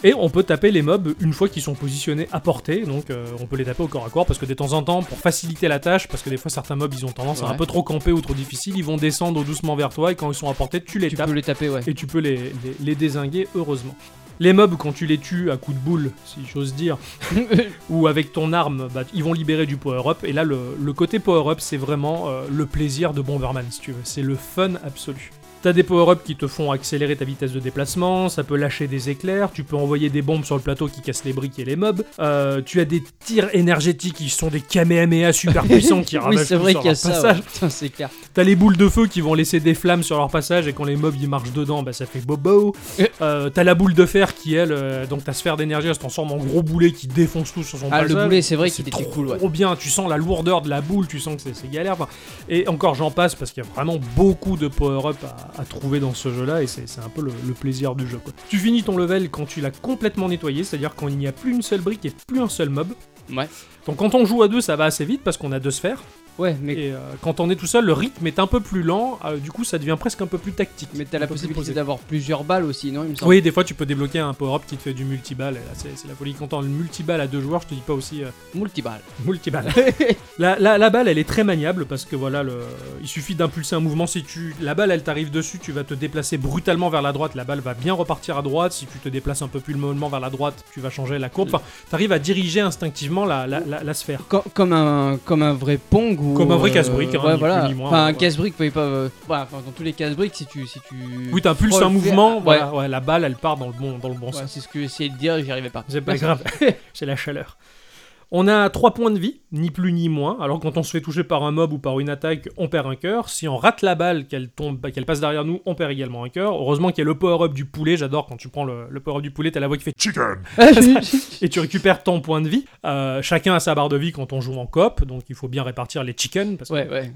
Et 0.05 0.13
on 0.13 0.29
peut 0.29 0.43
taper 0.43 0.71
les 0.71 0.83
mobs 0.83 1.15
une 1.19 1.33
fois 1.33 1.49
qu'ils 1.49 1.63
sont 1.63 1.75
positionnés 1.75 2.29
à 2.31 2.39
portée, 2.39 2.85
donc 2.85 3.09
euh, 3.09 3.25
on 3.41 3.47
peut 3.47 3.57
les 3.57 3.65
taper 3.65 3.83
au 3.83 3.89
corps 3.89 4.05
à 4.05 4.11
corps 4.11 4.27
parce 4.27 4.39
que 4.39 4.45
de 4.45 4.53
temps 4.53 4.75
en 4.75 4.83
temps, 4.83 5.03
pour 5.03 5.17
faciliter 5.17 5.67
la 5.67 5.79
tâche, 5.79 6.09
parce 6.09 6.23
que 6.23 6.29
des 6.29 6.37
fois 6.37 6.51
certains 6.51 6.77
mobs 6.77 6.93
ils 6.93 7.07
ont 7.07 7.13
tendance 7.13 7.43
à 7.43 7.49
un 7.49 7.55
peu 7.55 7.65
trop 7.65 7.83
camper 7.83 8.13
ou 8.13 8.21
trop 8.21 8.35
difficile, 8.35 8.77
ils 8.77 8.85
vont 8.85 8.99
descendre 8.99 9.43
doucement 9.43 9.77
vers 9.77 9.89
toi 9.89 10.13
et 10.13 10.15
quand 10.15 10.31
ils 10.31 10.35
sont 10.35 10.51
à 10.51 10.55
portée, 10.55 10.83
tu 10.83 10.99
les 10.99 11.09
Tu 11.09 11.17
tapes 11.17 11.29
peux 11.29 11.33
les 11.33 11.43
taper 11.43 11.71
ouais. 11.71 11.81
et 11.87 11.95
tu 11.95 12.07
peux 12.07 12.19
les, 12.19 12.37
les, 12.37 12.53
les 12.81 12.95
désinguer 12.95 13.49
heureusement. 13.55 13.97
Les 14.41 14.53
mobs, 14.53 14.77
quand 14.77 14.93
tu 14.93 15.07
les 15.07 15.17
tues 15.17 15.51
à 15.51 15.57
coups 15.57 15.79
de 15.79 15.83
boule, 15.83 16.11
si 16.27 16.41
j'ose 16.53 16.75
dire, 16.75 16.99
ou 17.89 18.07
avec 18.09 18.33
ton 18.33 18.53
arme, 18.53 18.89
bah, 18.93 19.05
ils 19.15 19.23
vont 19.23 19.33
libérer 19.33 19.65
du 19.65 19.77
power-up. 19.77 20.19
Et 20.25 20.33
là, 20.33 20.43
le, 20.43 20.59
le 20.83 20.93
côté 20.93 21.21
power-up, 21.21 21.61
c'est 21.61 21.77
vraiment 21.77 22.29
euh, 22.29 22.43
le 22.51 22.67
plaisir 22.67 23.15
de 23.15 23.23
Bomberman, 23.23 23.65
si 23.71 23.81
tu 23.81 23.93
veux. 23.93 24.01
C'est 24.03 24.23
le 24.23 24.35
fun 24.35 24.73
absolu. 24.85 25.31
T'as 25.65 25.73
des 25.73 25.83
power-ups 25.83 26.21
qui 26.27 26.37
te 26.37 26.47
font 26.47 26.73
accélérer 26.73 27.17
ta 27.17 27.25
vitesse 27.25 27.53
de 27.53 27.59
déplacement, 27.59 28.29
ça 28.29 28.45
peut 28.45 28.55
lâcher 28.57 28.87
des 28.87 29.09
éclairs, 29.09 29.49
tu 29.51 29.63
peux 29.65 29.77
envoyer 29.77 30.11
des 30.11 30.21
bombes 30.21 30.45
sur 30.45 30.57
le 30.57 30.61
plateau 30.61 30.89
qui 30.89 31.01
cassent 31.01 31.25
les 31.25 31.33
briques 31.33 31.59
et 31.59 31.65
les 31.65 31.75
mobs. 31.75 32.05
Euh, 32.21 32.61
tu 32.63 32.81
as 32.81 32.85
des 32.85 33.03
tirs 33.25 33.49
énergétiques 33.55 34.13
qui 34.13 34.29
sont 34.29 34.49
des 34.49 34.61
Kamehameha 34.61 35.33
super 35.33 35.63
puissants 35.65 36.03
qui 36.03 36.19
oui 36.19 36.23
ravagent 36.25 36.45
c'est 36.47 36.57
tout 36.57 36.61
vrai 36.61 36.75
qu'il 36.75 36.85
y 36.85 36.89
a 36.91 36.95
ça. 36.95 37.09
passage. 37.09 37.37
ouais. 37.39 37.43
Putain, 37.51 37.71
c'est 37.71 37.89
clair. 37.89 38.11
T'as 38.35 38.43
les 38.43 38.57
boules 38.57 38.77
de 38.77 38.91
feu 38.91 39.07
qui 39.07 39.23
vont 39.23 39.33
laisser 39.33 39.59
des 39.59 39.73
flammes 39.73 40.03
sur 40.03 40.19
leur 40.19 40.29
passage 40.29 40.69
et 40.69 40.75
quand 40.75 40.85
les 40.85 40.97
mobs 40.97 41.15
ils 41.19 41.31
marchent 41.31 41.53
dedans, 41.55 41.83
bah 41.83 41.95
ça 41.95 42.05
fait 42.05 42.21
bobo. 42.21 42.75
Euh. 43.23 43.49
T'as 43.49 43.65
la 43.65 43.75
boule 43.75 43.95
de 43.95 44.05
fer 44.07 44.35
qui 44.35 44.55
elle, 44.55 44.73
euh, 44.73 45.07
donc 45.07 45.25
ta 45.25 45.33
sphère 45.33 45.57
d'énergie, 45.57 45.87
elle 45.89 45.95
se 45.95 46.01
transforme 46.01 46.33
en 46.33 46.37
gros 46.37 46.63
boulet 46.63 46.91
qui 46.93 47.07
défonce 47.07 47.53
tout 47.55 47.63
sur 47.63 47.79
son 47.79 47.87
Ah 47.93 48.03
le 48.03 48.15
boulet 48.15 48.43
c'est 48.43 48.57
vrai 48.57 48.69
C'est 48.69 48.83
qu'il 48.83 48.89
était 48.89 49.03
trop 49.05 49.05
cool 49.13 49.29
ouais. 49.29 49.49
bien, 49.49 49.77
tu 49.77 49.89
sens 49.89 50.11
la 50.11 50.17
lourdeur 50.17 50.61
de 50.63 50.69
la 50.69 50.81
boule, 50.81 51.07
tu 51.07 51.21
sens 51.21 51.37
que 51.37 51.43
c'est- 51.43 51.55
c'est 51.55 51.71
galère. 51.71 51.93
Enfin, 51.95 52.09
et 52.49 52.67
encore 52.69 52.95
j'en 52.97 53.11
passe 53.11 53.35
parce 53.35 53.53
qu'il 53.53 53.63
y 53.63 53.67
a 53.67 53.71
vraiment 53.73 53.99
beaucoup 54.17 54.57
de 54.57 54.69
power-up 54.69 55.17
à, 55.54 55.54
à 55.59 55.65
trouver 55.65 56.01
dans 56.01 56.15
ce 56.15 56.33
jeu-là 56.33 56.63
et 56.63 56.67
c'est 56.67 56.85
un 56.99 57.09
peu 57.09 57.23
le, 57.23 57.33
le 57.47 57.55
plaisir 57.55 57.95
du 57.95 58.07
jeu. 58.09 58.19
quoi. 58.19 58.33
Tu 58.49 58.59
finis 58.59 58.83
ton 58.83 58.97
level 58.97 59.31
quand 59.31 59.47
tu 59.47 59.61
l'as 59.61 59.71
complètement 59.71 60.29
nettoyé, 60.29 60.65
c'est-à-dire 60.65 60.95
quand 60.95 61.09
il 61.09 61.17
n'y 61.19 61.27
a 61.27 61.33
plus 61.33 61.53
une 61.53 61.63
seule 61.63 61.81
brique 61.81 62.05
et 62.05 62.13
plus 62.27 62.41
un 62.41 62.49
seul 62.49 62.71
mob. 62.71 62.89
Ouais. 63.33 63.49
Donc 63.87 63.97
quand 63.97 64.15
on 64.15 64.25
joue 64.25 64.43
à 64.43 64.49
deux, 64.49 64.61
ça 64.61 64.77
va 64.77 64.85
assez 64.85 65.05
vite 65.05 65.23
parce 65.23 65.37
qu'on 65.37 65.53
a 65.53 65.61
deux 65.61 65.71
sphères. 65.71 66.03
Ouais, 66.39 66.57
mais, 66.61 66.73
Et 66.75 66.93
euh, 66.93 66.99
quand 67.23 67.39
on 67.41 67.49
est 67.51 67.57
tout 67.57 67.67
seul, 67.67 67.85
le 67.85 67.93
rythme 67.93 68.27
est 68.27 68.39
un 68.39 68.47
peu 68.47 68.61
plus 68.61 68.83
lent. 68.83 69.19
euh, 69.25 69.37
du 69.37 69.51
coup, 69.53 69.63
ça 69.65 69.79
devient 69.79 69.97
presque 69.99 70.21
un 70.23 70.27
peu 70.27 70.39
plus 70.39 70.53
tactique. 70.53 70.89
mais 70.95 71.05
t'as 71.05 71.19
la 71.19 71.27
possibilité 71.27 71.73
d'avoir 71.73 71.99
plusieurs 71.99 72.43
balles 72.45 72.65
aussi, 72.65 72.91
non 72.93 73.05
il 73.05 73.11
me 73.11 73.15
semble. 73.15 73.29
Oui, 73.31 73.41
des 73.43 73.53
fois, 73.53 73.63
tu 73.65 73.75
peux 73.75 73.87
débloquer 73.87 74.19
un 74.19 74.35
power-up 74.35 74.63
qui 74.67 74.77
te 74.77 74.83
fait 74.83 74.95
du 74.95 75.05
multiball. 75.05 75.59
C'est 75.75 76.09
la 76.09 76.15
folie. 76.15 76.35
Quand 76.35 76.53
on 76.53 76.61
le 76.61 76.69
multiball 76.69 77.21
à 77.21 77.27
deux 77.27 77.41
joueurs, 77.41 77.63
je 77.63 77.69
te 77.69 77.75
dis 77.75 77.83
pas 77.87 77.93
aussi 77.93 78.23
euh, 78.25 78.29
Multiball. 78.55 78.99
multiball. 79.25 79.67
la, 80.39 80.59
la, 80.59 80.79
la 80.79 80.91
balle, 80.91 81.09
elle 81.09 81.19
est 81.19 81.29
très 81.29 81.45
maniable 81.45 81.87
parce 81.87 82.05
que 82.05 82.17
voilà, 82.17 82.43
le, 82.43 82.59
il 83.01 83.09
suffit 83.09 83.35
d'impulser 83.35 83.77
un 83.77 83.81
mouvement. 83.81 84.07
Si 84.07 84.23
tu, 84.25 84.55
la 84.61 84.75
balle, 84.75 84.91
elle 84.91 85.03
t'arrive 85.03 85.31
dessus, 85.31 85.59
tu 85.59 85.73
vas 85.73 85.85
te 85.85 85.95
déplacer 85.95 86.37
brutalement 86.39 86.91
vers 86.91 87.03
la 87.03 87.13
droite. 87.13 87.35
La 87.35 87.45
balle 87.45 87.61
va 87.61 87.75
bien 87.75 87.93
repartir 87.93 88.37
à 88.39 88.43
droite. 88.43 88.73
Si 88.73 88.87
tu 88.87 88.99
te 88.99 89.09
déplaces 89.09 89.43
un 89.43 89.49
peu 89.49 89.61
plus 89.61 89.75
mollement 89.77 90.09
vers 90.09 90.21
la 90.21 90.31
droite, 90.31 90.65
tu 90.73 90.81
vas 90.81 90.91
changer 90.91 91.19
la 91.19 91.29
courbe. 91.29 91.51
Enfin, 91.55 91.65
t'arrives 91.91 92.13
à 92.13 92.19
diriger 92.19 92.61
instinctivement 92.61 93.25
la, 93.25 93.47
la, 93.47 93.61
la, 93.61 93.95
sphère. 93.95 94.21
Co- 94.29 94.43
comme 94.55 94.73
un 94.73 95.19
comme 95.25 95.43
un 95.43 95.53
vrai 95.53 95.79
Pong 95.79 96.19
ou 96.25 96.35
Comme 96.35 96.51
un 96.53 96.57
vrai 96.57 96.71
euh, 96.71 96.75
casse-brique, 96.75 97.15
hein, 97.15 97.25
ouais, 97.25 97.33
ni 97.35 97.39
voilà. 97.39 97.61
plus 97.61 97.69
ni 97.69 97.75
moins, 97.75 97.89
enfin, 97.89 98.05
un 98.05 98.07
ouais. 98.09 98.15
casse-brique, 98.15 98.57
peut 98.57 98.71
pas. 98.71 98.81
euh, 98.81 99.09
voilà, 99.27 99.43
enfin, 99.45 99.63
dans 99.65 99.73
tous 99.73 99.83
les 99.83 99.93
casse-briques, 99.93 100.35
si 100.35 100.47
tu 100.47 100.67
si 100.67 100.81
tu. 100.89 100.95
Oui, 101.33 101.43
t'impulses 101.43 101.81
un 101.81 101.89
mouvement. 101.89 102.41
Voilà, 102.41 102.73
ouais, 102.75 102.89
la 102.89 103.01
balle, 103.01 103.25
elle 103.25 103.37
part 103.37 103.57
dans 103.57 103.67
le 103.67 103.73
bon, 103.73 103.99
dans 103.99 104.09
le 104.09 104.15
bon 104.15 104.33
sens. 104.33 104.45
c'est 104.49 104.61
ce 104.61 104.69
que 104.69 104.81
j'essayais 104.81 105.11
de 105.11 105.17
dire, 105.17 105.39
j'y 105.43 105.51
arrivais 105.51 105.71
pas. 105.71 105.85
C'est 105.89 106.01
pas 106.01 106.17
grave, 106.17 106.43
c'est 106.95 107.07
la 107.07 107.17
chaleur. 107.17 107.57
On 108.37 108.49
a 108.49 108.69
3 108.69 108.95
points 108.95 109.13
de 109.13 109.19
vie, 109.21 109.43
ni 109.53 109.71
plus 109.71 109.93
ni 109.93 110.09
moins. 110.09 110.39
Alors 110.41 110.59
quand 110.59 110.77
on 110.77 110.83
se 110.83 110.91
fait 110.91 111.01
toucher 111.01 111.23
par 111.23 111.45
un 111.45 111.53
mob 111.53 111.73
ou 111.73 111.79
par 111.79 112.01
une 112.01 112.09
attaque, 112.09 112.49
on 112.57 112.67
perd 112.67 112.89
un 112.89 112.97
cœur. 112.97 113.29
Si 113.29 113.47
on 113.47 113.57
rate 113.57 113.81
la 113.81 113.95
balle, 113.95 114.27
qu'elle 114.27 114.49
tombe, 114.49 114.77
bah, 114.77 114.91
qu'elle 114.91 115.07
passe 115.07 115.21
derrière 115.21 115.45
nous, 115.45 115.61
on 115.67 115.77
perd 115.77 115.93
également 115.93 116.25
un 116.25 116.29
cœur. 116.29 116.53
Heureusement 116.53 116.89
qu'il 116.89 116.99
y 116.99 117.03
a 117.03 117.05
le 117.05 117.17
power-up 117.17 117.55
du 117.55 117.65
poulet. 117.65 117.97
J'adore 117.97 118.27
quand 118.27 118.37
tu 118.37 118.49
prends 118.49 118.65
le, 118.65 118.89
le 118.91 118.99
power-up 118.99 119.23
du 119.23 119.31
poulet, 119.31 119.53
t'as 119.53 119.61
la 119.61 119.69
voix 119.69 119.77
qui 119.77 119.85
fait 119.85 119.95
Chicken. 119.97 120.39
et 121.43 121.49
tu 121.49 121.61
récupères 121.61 122.03
ton 122.03 122.21
point 122.21 122.41
de 122.41 122.49
vie. 122.49 122.65
Euh, 122.85 123.23
chacun 123.23 123.55
a 123.55 123.61
sa 123.61 123.77
barre 123.77 123.89
de 123.89 123.97
vie 123.97 124.11
quand 124.11 124.33
on 124.33 124.41
joue 124.41 124.55
en 124.55 124.67
coop, 124.67 125.05
donc 125.05 125.23
il 125.29 125.37
faut 125.37 125.47
bien 125.47 125.63
répartir 125.63 126.03
les. 126.03 126.13
Parce 126.59 126.71
que 126.71 126.75
ouais, 126.75 126.89
ouais. 126.91 127.13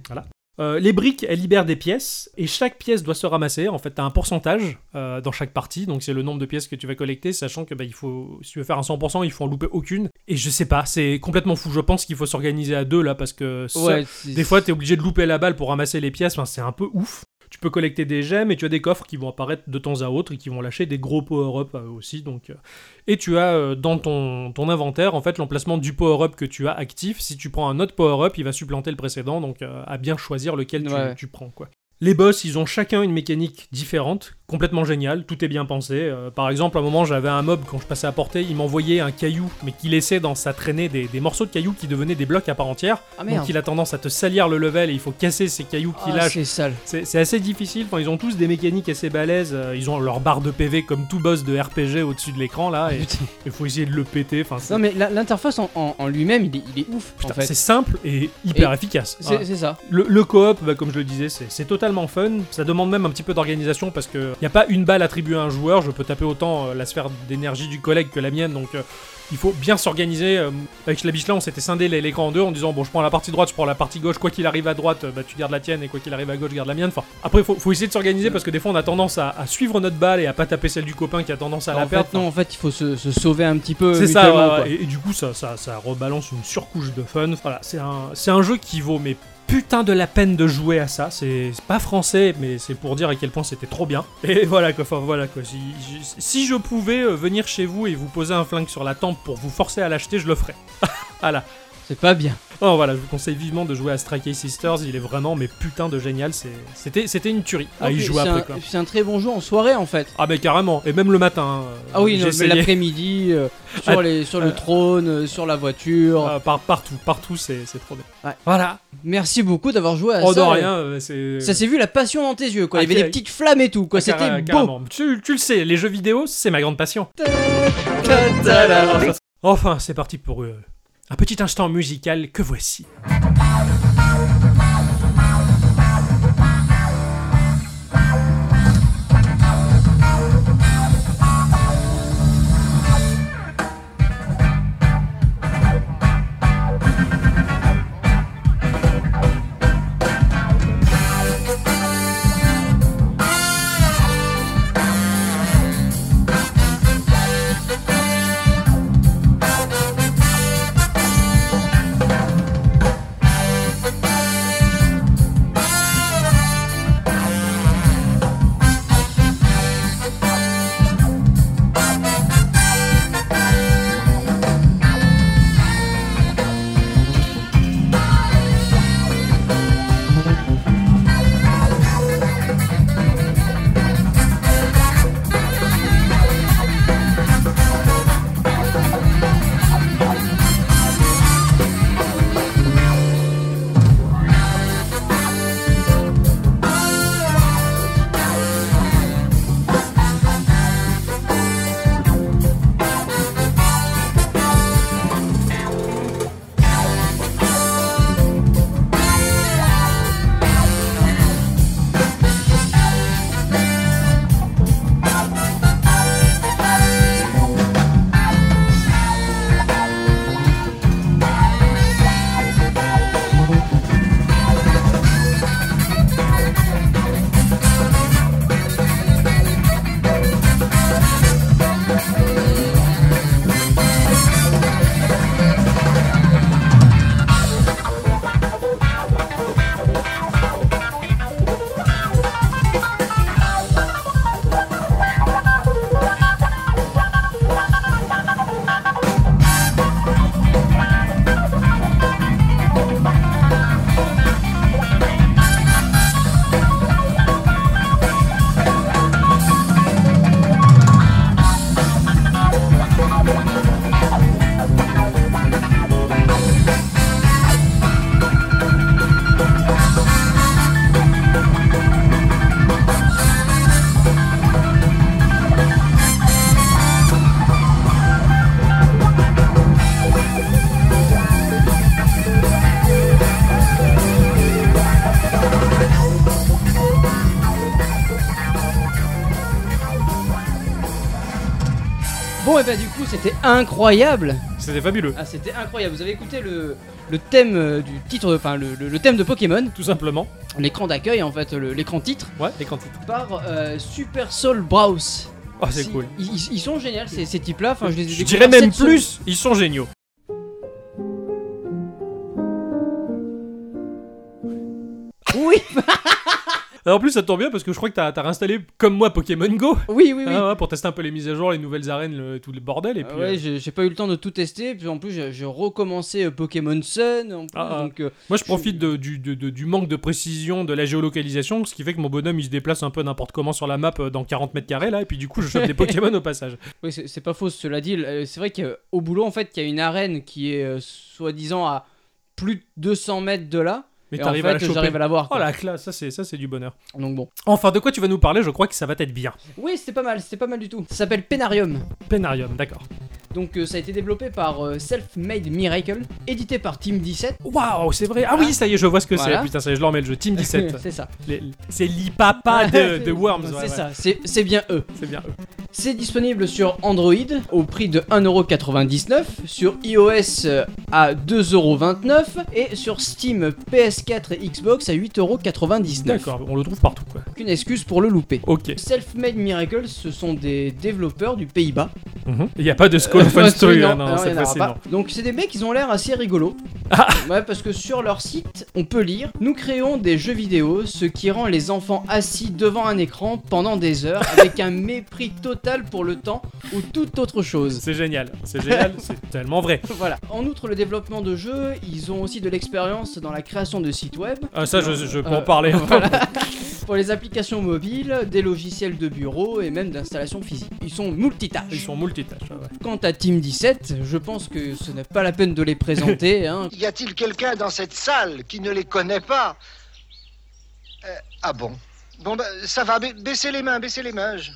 Euh, 0.61 0.79
les 0.81 0.93
briques, 0.93 1.25
elles 1.29 1.41
libèrent 1.41 1.65
des 1.65 1.77
pièces, 1.77 2.31
et 2.37 2.47
chaque 2.47 2.79
pièce 2.79 3.03
doit 3.03 3.15
se 3.15 3.27
ramasser. 3.27 3.69
En 3.69 3.79
fait, 3.79 3.95
tu 3.95 4.01
as 4.01 4.05
un 4.05 4.11
pourcentage 4.11 4.79
euh, 4.95 5.21
dans 5.21 5.33
chaque 5.33 5.53
partie, 5.53 5.87
donc 5.87 6.03
c'est 6.03 6.13
le 6.13 6.23
nombre 6.23 6.41
de 6.41 6.47
pièces 6.47 6.69
que 6.69 6.77
tu 6.77 6.87
vas 6.87 6.95
collecter, 6.95 7.33
sachant 7.33 7.65
que 7.65 7.75
bah, 7.75 7.85
il 7.85 7.95
faut, 7.95 8.39
si 8.43 8.53
tu 8.53 8.59
veux 8.59 8.65
faire 8.65 8.79
un 8.79 8.83
100%, 8.83 9.25
il 9.25 9.31
faut 9.31 9.45
en 9.45 9.47
louper 9.47 9.69
aucune. 9.71 10.11
Et 10.27 10.37
je 10.37 10.51
sais 10.51 10.67
pas, 10.67 10.85
c'est 10.85 11.21
complètement 11.21 11.57
fou. 11.57 11.71
Je 11.71 11.81
pense 11.81 12.05
qu'il 12.05 12.17
faut 12.17 12.27
s'organiser 12.27 12.75
à 12.75 12.85
deux 12.85 13.03
là, 13.03 13.15
parce 13.15 13.33
que 13.33 13.67
Ouais, 13.77 14.05
des 14.25 14.45
fois, 14.45 14.61
tu 14.61 14.71
es 14.71 14.73
obligé 14.73 14.97
de 14.97 15.03
louper 15.03 15.27
la 15.27 15.39
balle 15.39 15.57
pour 15.57 15.69
ramasser 15.69 16.01
les 16.01 16.11
pièces, 16.11 16.35
enfin, 16.35 16.45
c'est 16.45 16.61
un 16.61 16.73
peu 16.73 16.89
ouf. 16.93 17.25
Tu 17.51 17.59
peux 17.59 17.71
collecter 17.71 18.05
des 18.05 18.23
gemmes 18.23 18.51
et 18.51 18.57
tu 18.57 18.65
as 18.65 18.69
des 18.69 18.81
coffres 18.81 19.05
qui 19.07 19.17
vont 19.17 19.29
apparaître 19.29 19.63
de 19.67 19.79
temps 19.79 20.03
à 20.03 20.09
autre 20.09 20.33
et 20.33 20.37
qui 20.37 20.49
vont 20.49 20.61
lâcher 20.61 20.87
des 20.87 20.99
gros 20.99 21.23
power-up 21.23 21.71
euh, 21.75 21.89
aussi. 21.89 22.23
Donc, 22.23 22.51
euh, 22.51 22.55
Et 23.07 23.17
tu 23.17 23.39
as 23.39 23.55
euh, 23.55 23.75
dans 23.75 23.99
ton, 23.99 24.53
ton 24.53 24.69
inventaire 24.69 25.15
en 25.15 25.23
fait 25.23 25.39
l'emplacement 25.39 25.79
du 25.79 25.93
power-up 25.95 26.37
que 26.37 26.45
tu 26.45 26.69
as 26.69 26.73
actif. 26.73 27.21
Si 27.21 27.37
tu 27.37 27.51
prends 27.51 27.69
un 27.71 27.81
autre 27.81 27.95
power-up, 27.95 28.37
il 28.37 28.45
va 28.45 28.53
supplanter 28.53 28.91
le 28.91 28.97
précédent, 28.97 29.41
donc 29.41 29.63
à 29.63 29.99
bien 29.99 30.17
choisir 30.17 30.57
lequel 30.57 30.85
tu, 30.85 30.93
Ouais. 30.93 31.15
tu 31.15 31.27
prends. 31.27 31.51
quoi. 31.51 31.69
Les 32.01 32.15
boss, 32.15 32.45
ils 32.45 32.59
ont 32.59 32.67
chacun 32.67 33.03
une 33.03 33.11
mécanique 33.13 33.67
différente, 33.73 34.35
complètement 34.47 34.85
géniale, 34.85 35.25
tout 35.27 35.45
est 35.45 35.49
bien 35.49 35.65
pensé. 35.65 35.95
Euh, 35.95 36.31
par 36.31 36.49
exemple, 36.49 36.79
à 36.79 36.81
un 36.81 36.85
moment, 36.85 37.05
j'avais 37.05 37.29
un 37.29 37.43
mob, 37.43 37.61
quand 37.69 37.81
je 37.81 37.87
passais 37.87 38.07
à 38.07 38.13
portée, 38.13 38.43
il 38.49 38.55
m'envoyait 38.55 39.01
un 39.01 39.11
caillou, 39.11 39.51
mais 39.65 39.73
qui 39.73 39.89
laissait 39.89 40.21
dans 40.21 40.37
sa 40.37 40.53
traînée 40.53 40.89
des, 40.89 41.09
des 41.09 41.19
morceaux 41.21 41.45
de 41.45 41.51
cailloux 41.51 41.75
qui 41.79 41.89
devenaient 41.89 42.15
des 42.15 42.25
blocs 42.25 42.49
à 42.49 42.55
part 42.55 42.69
entière. 42.69 42.99
Ah. 43.19 43.25
Donc 43.25 43.49
il 43.49 43.57
a 43.57 43.63
tendance 43.63 43.95
à 43.95 43.99
te 43.99 44.09
salir 44.09 44.49
le 44.49 44.59
level 44.59 44.91
et 44.91 44.93
il 44.93 45.01
faut 45.01 45.11
casser 45.11 45.49
ces 45.49 45.65
cailloux 45.65 45.93
qu'il 46.05 46.13
Ah, 46.15 46.19
lâche. 46.19 46.35
c'est 46.35 46.45
sale. 46.45 46.73
C'est 46.85 47.05
c'est 47.05 47.19
assez 47.19 47.41
difficile, 47.41 47.87
enfin, 47.91 48.01
ils 48.01 48.09
ont 48.09 48.17
tous 48.17 48.37
des 48.37 48.47
mécaniques 48.47 48.89
assez 48.89 49.11
balèzes, 49.11 49.51
euh, 49.53 49.75
ils 49.77 49.91
ont 49.91 49.99
leur 49.99 50.21
barre 50.21 50.41
de 50.41 50.53
PV 50.53 50.85
comme 50.85 51.09
tout 51.09 51.19
boss 51.19 51.43
de 51.45 51.59
RPG 51.59 52.03
au-dessus 52.05 52.31
de 52.31 52.39
l'écran 52.39 52.71
là, 52.71 52.91
et 52.93 53.01
il 53.45 53.51
faut 53.51 53.67
essayer 53.67 53.87
de 53.87 53.93
le 53.93 54.05
péter. 54.05 54.45
Non 54.71 54.79
mais 54.79 54.93
l'interface 54.97 55.59
en, 55.59 55.69
en- 55.75 55.97
en 55.99 56.07
lui-même, 56.07 56.45
il 56.45 56.57
est, 56.57 56.63
il 56.77 56.83
est 56.83 56.87
ouf 56.95 57.13
putain, 57.19 57.33
en 57.33 57.35
fait. 57.35 57.47
c'est 57.47 57.55
simple 57.55 57.99
et 58.05 58.31
hyper 58.45 58.71
Et 58.71 58.75
efficace. 58.75 59.17
C'est 59.21 59.57
ça. 59.57 59.77
Le, 59.91 60.05
le 60.09 60.25
coop, 60.25 60.59
bah, 60.63 60.77
comme 60.77 60.93
je 60.93 60.99
le 60.99 61.05
disais, 61.05 61.29
c'est 61.29 61.47
c'est 61.51 61.65
totalement 61.89 62.07
fun. 62.07 62.43
Ça 62.51 62.65
demande 62.65 62.91
même 62.91 63.07
un 63.07 63.11
petit 63.11 63.23
peu 63.23 63.35
d'organisation 63.35 63.91
parce 63.91 64.07
que 64.07 64.33
y 64.43 64.47
a 64.47 64.51
pas 64.51 64.67
une 64.69 64.85
balle 64.85 65.03
attribuée 65.03 65.37
à 65.37 65.41
un 65.41 65.51
joueur. 65.51 65.83
Je 65.83 65.91
peux 65.91 66.05
taper 66.05 66.25
autant 66.25 66.67
euh, 66.69 66.75
la 66.75 66.85
sphère 66.85 67.09
d'énergie 67.29 67.69
du 67.69 67.81
collègue 67.81 68.09
que 68.11 68.21
la 68.21 68.31
mienne, 68.31 68.53
donc 68.53 68.75
euh, 68.75 68.83
il 69.33 69.39
faut 69.39 69.53
bien 69.53 69.77
s'organiser. 69.77 70.39
euh, 70.39 70.51
avec 70.87 71.03
la 71.03 71.11
là, 71.13 71.35
on 71.35 71.41
s'était 71.41 71.61
scindé 71.61 71.89
l'écran 71.89 72.27
en 72.29 72.33
deux 72.33 72.41
en 72.43 72.53
disant 72.53 72.73
bon, 72.73 72.85
je 72.85 72.91
prends 72.91 73.01
la 73.03 73.11
partie 73.11 73.31
droite, 73.31 73.49
je 73.49 73.55
prends 73.55 73.65
la 73.65 73.75
partie 73.75 74.01
gauche. 74.01 74.19
Quoi 74.19 74.31
qu'il 74.31 74.47
arrive 74.47 74.69
à 74.69 74.75
droite, 74.75 75.07
bah, 75.15 75.23
tu 75.27 75.37
gardes 75.37 75.53
la 75.53 75.61
tienne 75.61 75.83
et 75.83 75.89
quoi 75.89 75.99
qu'il 76.01 76.13
arrive 76.13 76.29
à 76.31 76.37
gauche, 76.37 76.53
garde 76.53 76.69
la 76.69 76.75
mienne. 76.75 76.89
Enfin, 76.95 77.05
après, 77.23 77.43
faut, 77.43 77.55
faut 77.55 77.73
essayer 77.73 77.87
de 77.87 77.93
s'organiser 77.93 78.31
parce 78.31 78.45
que 78.45 78.51
des 78.51 78.61
fois, 78.61 78.71
on 78.73 78.77
a 78.77 78.83
tendance 78.83 79.17
à, 79.19 79.31
à 79.31 79.47
suivre 79.47 79.81
notre 79.81 79.97
balle 79.97 80.21
et 80.21 80.27
à 80.27 80.33
pas 80.35 80.47
taper 80.47 80.69
celle 80.69 80.85
du 80.85 80.95
copain 80.95 81.23
qui 81.23 81.33
a 81.33 81.37
tendance 81.37 81.69
à 81.69 81.75
la 81.75 81.85
en 81.85 81.87
perdre. 81.87 82.11
fait, 82.11 82.17
non, 82.19 82.27
en 82.27 82.33
fait, 82.33 82.53
il 82.55 82.59
faut 82.59 82.71
se, 82.71 82.97
se 82.97 83.13
sauver 83.13 83.45
un 83.47 83.57
petit 83.57 83.75
peu. 83.75 83.95
C'est 83.95 84.07
ça, 84.07 84.27
ouais, 84.29 84.33
quoi. 84.57 84.69
Et, 84.69 84.75
et 84.83 84.87
du 84.87 84.99
coup, 84.99 85.13
ça, 85.13 85.33
ça, 85.33 85.57
ça 85.57 85.79
rebalance 85.79 86.33
une 86.33 86.45
surcouche 86.45 86.93
de 86.95 87.03
fun. 87.03 87.31
Voilà, 87.43 87.59
c'est 87.63 87.79
un, 87.79 88.11
c'est 88.15 88.31
un 88.31 88.43
jeu 88.43 88.57
qui 88.59 88.81
vaut 88.83 88.99
mais 88.99 89.17
putain 89.49 89.83
de 89.83 89.93
la 89.93 90.07
peine 90.07 90.37
de 90.37 90.47
jouer 90.47 90.79
à 90.79 90.87
ça. 90.87 91.11
C'est 91.11 91.51
pas 91.67 91.81
français, 91.81 92.35
mais 92.39 92.59
c'est 92.59 92.75
pour 92.75 92.95
dire 92.95 93.09
à 93.09 93.17
quel 93.17 93.31
point 93.31 93.43
c'était 93.43 93.67
trop 93.67 93.87
bien. 93.87 94.05
Et 94.23 94.45
voilà 94.47 94.73
quoi, 94.73 94.83
enfin 94.83 94.99
voilà 94.99 95.27
quoi. 95.27 95.43
Si 96.19 96.47
je 96.47 96.55
pouvais 96.55 97.01
euh, 97.01 97.17
venir 97.17 97.49
chez 97.49 97.67
vous 97.67 97.89
et 97.89 97.97
vous 97.97 98.07
poser 98.07 98.35
un 98.35 98.45
flingue 98.45 98.69
sur 98.69 98.85
la 98.85 98.95
tempe 98.95 99.19
pour 99.25 99.37
vous 99.37 99.51
forcer 99.51 99.83
à 99.83 99.89
l'acheter, 99.89 100.21
je 100.21 100.29
le 100.29 100.37
ferais. 100.37 100.55
voilà. 101.21 101.45
C'est 101.89 101.99
pas 101.99 102.13
bien. 102.13 102.37
Oh 102.61 102.77
voilà, 102.77 102.95
je 102.95 102.99
vous 103.01 103.07
conseille 103.07 103.35
vivement 103.35 103.65
de 103.65 103.75
jouer 103.75 103.93
à 103.93 103.99
Strike 103.99 104.25
Case 104.25 104.37
Sisters. 104.37 104.83
Il 104.85 104.95
est 104.95 104.99
vraiment 104.99 105.35
mais 105.37 105.49
putain 105.49 105.89
de 105.89 105.99
génial. 105.99 106.35
C'est- 106.35 106.49
C'était 106.75 107.07
c'était 107.07 107.31
une 107.31 107.43
tuerie 107.43 107.69
à 107.81 107.91
y 107.91 107.99
jouer 107.99 108.17
c'est 108.23 108.29
après 108.29 108.41
un- 108.41 108.43
quoi. 108.43 108.57
C'est 108.63 108.77
un 108.77 108.85
très 108.85 109.03
bon 109.03 109.21
jeu 109.21 109.31
en 109.31 109.41
soirée 109.41 109.75
en 109.75 109.87
fait. 109.87 110.07
Ah 110.19 110.27
mais 110.29 110.39
carrément. 110.39 110.83
Et 110.85 110.93
même 110.93 111.11
le 111.11 111.19
matin. 111.19 111.63
euh, 111.65 111.77
Ah 111.95 112.03
oui, 112.03 112.13
j'ai 112.17 112.19
non, 112.19 112.25
mais 112.25 112.29
essayé. 112.31 112.55
l'après-midi, 112.55 113.29
euh, 113.31 113.49
sur, 113.83 113.99
Ah, 113.99 114.03
les, 114.03 114.25
sur 114.27 114.41
le 114.41 114.49
euh, 114.49 114.51
trône, 114.51 115.09
euh, 115.09 115.27
sur 115.27 115.47
la 115.47 115.57
voiture. 115.57 116.27
Ah, 116.29 116.41
par, 116.41 116.59
partout, 116.61 116.95
partout, 117.07 117.37
c'est 117.37 117.61
c'est 117.65 117.79
trop 117.79 117.95
bien. 117.95 118.05
Ouais. 118.23 118.37
Voilà. 118.45 118.81
Merci 119.03 119.43
beaucoup 119.43 119.73
d'avoir 119.73 119.97
joué 119.97 120.17
à 120.17 120.21
Oh 120.25 120.35
ça. 120.35 120.51
rien, 120.51 120.73
euh, 120.75 121.01
c'est. 121.01 121.41
Ça 121.41 121.55
s'est 121.55 121.67
vu 121.67 121.79
la 121.79 121.87
passion 121.87 122.23
dans 122.23 122.35
tes 122.35 122.51
yeux, 122.51 122.67
quoi. 122.67 122.81
Ah, 122.81 122.83
Il 122.83 122.89
y 122.89 122.93
avait 122.93 122.97
des 122.97 123.01
carré- 123.03 123.11
petites 123.13 123.29
flammes 123.31 123.61
et 123.63 123.71
tout, 123.71 123.87
quoi. 123.87 124.01
Ah, 124.01 124.03
C'était 124.03 124.19
carré- 124.19 124.43
beau. 124.43 124.53
carrément. 124.53 124.81
Tu, 124.91 125.23
tu 125.25 125.33
le 125.33 125.39
sais, 125.39 125.65
les 125.65 125.77
jeux 125.79 125.89
vidéo, 125.89 126.25
c'est 126.27 126.51
ma 126.51 126.61
grande 126.61 126.77
passion. 126.77 127.07
Enfin, 129.43 129.79
c'est 129.79 129.95
parti 129.95 130.19
pour 130.19 130.43
euh, 130.43 130.55
un 131.11 131.17
petit 131.17 131.43
instant 131.43 131.69
musical 131.69 132.31
que 132.31 132.43
voici. 132.43 132.87
C'était 293.11 293.35
incroyable. 293.43 294.37
C'était 294.59 294.81
fabuleux, 294.81 295.15
Ah, 295.19 295.25
c'était 295.25 295.53
incroyable. 295.53 295.95
Vous 295.95 296.03
avez 296.03 296.11
écouté 296.13 296.41
le, 296.41 296.77
le 297.11 297.19
thème 297.19 297.57
euh, 297.57 297.81
du 297.81 297.93
titre, 298.09 298.35
enfin 298.37 298.57
le, 298.57 298.75
le- 298.79 298.89
le 298.89 298.99
thème 298.99 299.17
de 299.17 299.23
Pokémon, 299.23 299.69
tout 299.75 299.83
simplement. 299.83 300.27
l'écran 300.59 300.87
d'accueil 300.87 301.23
en 301.23 301.33
fait, 301.33 301.53
l'écran 301.53 302.01
titre, 302.01 302.27
Ouais, 302.39 302.51
les 302.59 302.65
quantités. 302.65 302.91
par 303.07 303.43
euh, 303.47 303.79
Super 303.79 304.31
Soul 304.33 304.61
Browse. 304.63 305.29
Oh, 305.61 305.67
c'est 305.71 305.85
Si- 305.85 305.91
cool. 305.91 306.07
Ils, 306.19 306.61
sont 306.61 306.79
géniaux 306.79 307.01
ces, 307.07 307.25
ces 307.25 307.41
types-là. 307.41 307.73
Enfin, 307.73 307.91
je 307.91 307.97
les 307.97 308.05
ai 308.05 308.09
Je 308.09 308.19
découverts 308.25 308.49
dirais 308.49 308.61
même 308.61 308.73
plus, 308.73 309.21
ils 309.27 309.37
sont 309.37 309.55
géniaux. 309.55 309.89
Oui, 315.37 315.57
en 316.93 316.99
plus, 317.01 317.11
ça 317.11 317.23
tombe 317.23 317.41
bien 317.41 317.51
parce 317.51 317.65
que 317.65 317.73
je 317.73 317.77
crois 317.77 317.89
que 317.91 317.95
t'as 317.95 318.13
as 318.15 318.23
réinstallé 318.23 318.61
comme 318.79 318.95
moi 318.95 319.13
Pokémon 319.13 319.49
Go. 319.49 319.77
oui, 319.89 320.13
oui, 320.17 320.25
oui. 320.27 320.33
Ah 320.35 320.49
ouais, 320.49 320.57
pour 320.57 320.69
tester 320.69 320.87
un 320.89 320.93
peu 320.93 321.03
les 321.03 321.11
mises 321.11 321.29
à 321.29 321.35
jour, 321.35 321.51
les 321.53 321.59
nouvelles 321.59 321.91
arènes, 321.91 322.17
le- 322.17 322.39
tout 322.41 322.53
le 322.53 322.61
bordel. 322.61 322.99
Et 322.99 323.03
Ah 323.03 323.13
puis, 323.13 323.19
ouais, 323.21 323.39
euh, 323.47 323.59
j'ai 323.59 323.71
pas 323.71 323.85
eu 323.85 323.89
le 323.89 323.95
temps 323.95 324.07
de 324.09 324.15
tout 324.17 324.31
tester. 324.31 324.75
Puis 324.75 324.87
en 324.89 324.99
plus, 324.99 325.11
j'ai 325.33 325.45
recommencé 325.45 326.25
euh, 326.25 326.31
Pokémon 326.31 326.81
Sun. 326.83 327.33
En 327.33 327.41
plus, 327.47 327.49
Ah, 327.55 327.81
donc, 327.83 328.01
euh, 328.01 328.11
moi, 328.31 328.37
je 328.37 328.45
profite 328.45 328.79
de- 328.79 328.97
du, 328.97 329.19
de- 329.19 329.35
de- 329.35 329.51
du 329.51 329.67
manque 329.67 329.89
de 329.89 329.97
précision 329.97 330.65
de 330.65 330.73
la 330.73 330.85
géolocalisation, 330.85 331.65
ce 331.65 331.75
qui 331.75 331.83
fait 331.83 331.95
que 331.95 332.01
mon 332.01 332.11
bonhomme 332.11 332.39
il 332.39 332.45
se 332.45 332.51
déplace 332.51 332.83
un 332.83 332.91
peu 332.91 333.03
n'importe 333.03 333.33
comment 333.33 333.53
sur 333.53 333.67
la 333.67 333.79
map 333.79 333.93
dans 334.13 334.25
40 334.25 334.55
mètres 334.55 334.67
carrés 334.67 334.91
là, 334.91 335.03
et 335.03 335.05
puis 335.07 335.17
du 335.19 335.29
coup, 335.29 335.43
je 335.43 335.49
chope 335.49 335.67
des 335.67 335.75
Pokémon 336.03 336.13
au 336.15 336.21
passage. 336.21 336.57
oui, 336.83 336.93
c'est 336.93 337.21
pas 337.21 337.35
faux. 337.35 337.51
Cela 337.51 337.81
dit, 337.81 337.97
c'est 338.27 338.41
vrai 338.41 338.51
qu'au 338.51 339.01
boulot, 339.01 339.25
en 339.25 339.31
fait, 339.31 339.51
il 339.57 339.63
y 339.63 339.67
a 339.67 339.69
une 339.69 339.81
arène 339.81 340.23
qui 340.23 340.53
est 340.55 340.65
euh, 340.65 340.79
soi-disant 340.81 341.67
à 341.67 341.87
plus 342.37 342.57
de 342.57 342.63
200 342.77 343.21
mètres 343.21 343.49
de 343.51 343.59
là. 343.59 343.85
Mais 344.11 344.19
t'arrives 344.19 344.47
à 344.47 344.55
la 344.55 344.59
choper. 344.59 344.75
j'arrive 344.75 344.97
à 344.97 344.99
la 344.99 345.09
voir. 345.09 345.27
Oh 345.31 345.35
quoi. 345.35 345.39
la 345.41 345.53
classe, 345.53 345.85
ça 345.85 345.93
c'est 345.93 346.11
ça 346.11 346.25
c'est 346.25 346.37
du 346.37 346.49
bonheur. 346.49 346.75
Donc 346.97 347.15
bon. 347.15 347.29
Enfin, 347.47 347.71
de 347.71 347.79
quoi 347.79 347.93
tu 347.93 348.01
vas 348.01 348.09
nous 348.09 348.19
parler 348.19 348.43
Je 348.43 348.51
crois 348.51 348.67
que 348.67 348.75
ça 348.75 348.87
va 348.87 348.95
être 348.99 349.13
bien. 349.13 349.33
Oui, 349.57 349.77
c'était 349.77 349.93
pas 349.93 350.03
mal. 350.03 350.21
C'était 350.21 350.37
pas 350.37 350.47
mal 350.47 350.59
du 350.59 350.69
tout. 350.69 350.87
Ça 350.89 350.97
s'appelle 350.97 351.25
Penarium. 351.25 351.81
Penarium, 352.09 352.57
d'accord. 352.57 352.83
Donc 353.35 353.57
euh, 353.57 353.67
ça 353.67 353.77
a 353.77 353.81
été 353.81 353.93
développé 353.93 354.31
par 354.31 354.65
euh, 354.65 354.79
Self-Made 354.79 355.49
Miracle, 355.51 356.01
édité 356.27 356.59
par 356.59 356.79
Team 356.79 356.99
17. 356.99 357.37
Waouh, 357.45 357.93
c'est 357.93 358.07
vrai. 358.07 358.25
Ah 358.27 358.37
oui, 358.39 358.53
ça 358.55 358.67
y 358.67 358.75
est, 358.75 358.77
je 358.79 358.87
vois 358.87 359.01
ce 359.01 359.07
que 359.07 359.15
Voilà. 359.17 359.39
c'est. 359.41 359.45
Putain, 359.45 359.61
ça 359.61 359.71
y 359.71 359.73
est, 359.75 359.77
je 359.77 359.81
leur 359.81 359.93
mets 359.93 360.01
le 360.01 360.07
jeu. 360.07 360.17
Team 360.17 360.35
17. 360.37 360.77
c'est 360.83 360.91
ça. 360.91 361.09
Les- 361.27 361.43
c'est 361.69 361.87
l'IPAPA 361.87 362.67
de, 362.69 362.99
de 363.05 363.13
Worms. 363.13 363.45
ouais, 363.45 363.51
C'est 363.53 363.57
ouais. 363.63 363.69
ça, 363.69 363.91
c'est 363.93 364.19
c'est 364.25 364.45
bien 364.45 364.63
eux. 364.71 364.85
C'est 364.99 365.09
bien 365.09 365.23
eux. 365.27 365.33
C'est 365.71 365.95
disponible 365.95 366.49
sur 366.49 366.79
Android 366.83 367.13
au 367.53 367.63
prix 367.63 367.89
de 367.89 368.01
1,99€, 368.01 369.25
sur 369.47 369.77
iOS 369.85 370.47
euh, 370.47 370.65
à 370.91 371.13
2,29€ 371.15 372.25
et 372.55 372.75
sur 372.75 373.01
Steam, 373.01 373.53
PS4 373.71 374.33
et 374.33 374.49
Xbox 374.49 374.89
à 374.89 374.95
8,99€. 374.95 376.05
D'accord, 376.05 376.41
on 376.49 376.57
le 376.57 376.63
trouve 376.65 376.81
partout 376.81 377.05
quoi. 377.13 377.21
Aucune 377.29 377.49
excuse 377.49 377.85
pour 377.85 378.01
le 378.01 378.09
louper. 378.09 378.41
Ok. 378.47 378.73
Self-Made 378.77 379.37
Miracle, 379.37 379.83
ce 379.87 380.11
sont 380.11 380.35
des 380.35 380.71
développeurs 380.73 381.37
du 381.37 381.47
Pays-Bas. 381.47 381.91
Il 382.59 382.65
n'y 382.65 382.71
a 382.71 382.75
pas 382.75 382.89
de 382.91 382.99
Euh, 383.21 383.25
Fun 383.25 383.49
Story, 383.51 383.81
non, 383.81 383.95
non, 383.97 384.09
non, 384.11 384.17
cette 384.19 384.37
pas. 384.59 384.77
Donc 384.91 385.11
c'est 385.11 385.23
des 385.23 385.33
mecs, 385.33 385.55
ils 385.55 385.65
ont 385.65 385.73
l'air 385.73 385.91
assez 385.91 386.15
rigolos. 386.15 386.57
Ah. 386.91 387.07
Ouais, 387.29 387.43
parce 387.43 387.61
que 387.61 387.71
sur 387.71 388.01
leur 388.03 388.23
site, 388.23 388.67
on 388.75 388.83
peut 388.83 389.03
lire 389.03 389.29
Nous 389.41 389.53
créons 389.53 389.99
des 389.99 390.17
jeux 390.17 390.33
vidéo, 390.33 390.87
ce 390.87 391.05
qui 391.05 391.31
rend 391.31 391.45
les 391.45 391.71
enfants 391.71 392.03
assis 392.09 392.51
devant 392.51 392.87
un 392.87 392.97
écran 392.97 393.37
pendant 393.37 393.77
des 393.77 394.07
heures 394.07 394.23
avec 394.39 394.59
un 394.59 394.71
mépris 394.71 395.29
total 395.43 395.85
pour 395.85 396.03
le 396.03 396.17
temps 396.17 396.41
ou 396.73 396.81
toute 396.81 397.19
autre 397.19 397.43
chose. 397.43 397.79
C'est 397.83 397.93
génial, 397.93 398.33
c'est 398.45 398.63
génial, 398.63 398.95
c'est 398.99 399.21
tellement 399.31 399.61
vrai. 399.61 399.83
Voilà. 399.99 400.17
En 400.31 400.47
outre 400.47 400.67
le 400.67 400.75
développement 400.75 401.21
de 401.21 401.37
jeux, 401.37 401.73
ils 401.87 402.11
ont 402.11 402.23
aussi 402.23 402.41
de 402.41 402.49
l'expérience 402.49 403.19
dans 403.19 403.33
la 403.33 403.43
création 403.43 403.83
de 403.83 403.91
sites 403.93 404.17
web. 404.17 404.39
Ah, 404.55 404.65
ça, 404.65 404.81
je, 404.81 404.93
je 404.95 405.19
peux 405.21 405.29
Euh, 405.29 405.39
en 405.41 405.43
parler. 405.43 405.73
voilà. 405.89 406.09
Pour 406.89 406.97
les 406.97 407.11
applications 407.11 407.61
mobiles, 407.61 408.21
des 408.29 408.41
logiciels 408.41 408.97
de 408.97 409.09
bureau 409.09 409.61
et 409.61 409.69
même 409.69 409.91
d'installation 409.91 410.41
physique. 410.41 410.71
Ils 410.81 410.91
sont 410.91 411.13
multitâches. 411.13 411.65
Ils 411.71 411.81
sont 411.81 411.95
multitâches. 411.95 412.49
ouais, 412.49 412.57
ouais. 412.57 412.69
Quant 412.83 412.97
à 412.97 413.13
Team 413.13 413.41
17, 413.43 413.97
je 414.03 414.17
pense 414.17 414.49
que 414.49 414.75
ce 414.75 414.91
n'est 414.93 415.05
pas 415.05 415.23
la 415.23 415.33
peine 415.33 415.53
de 415.53 415.63
les 415.63 415.75
présenter. 415.75 416.47
hein. 416.49 416.71
Y 416.73 416.87
a-t-il 416.87 417.15
quelqu'un 417.15 417.57
dans 417.57 417.69
cette 417.69 417.93
salle 417.93 418.43
qui 418.45 418.61
ne 418.61 418.71
les 418.71 418.85
connaît 418.85 419.21
pas? 419.21 419.59
Euh, 421.05 421.15
Ah 421.43 421.53
bon 421.53 421.73
Bon, 422.21 422.37
bah, 422.37 422.47
ça 422.65 422.85
va, 422.85 422.99
ba- 422.99 423.13
baissez 423.13 423.53
les 423.53 423.63
mains, 423.63 423.79
baissez 423.81 424.03
les 424.03 424.13
mains. 424.13 424.39
Je, 424.39 424.51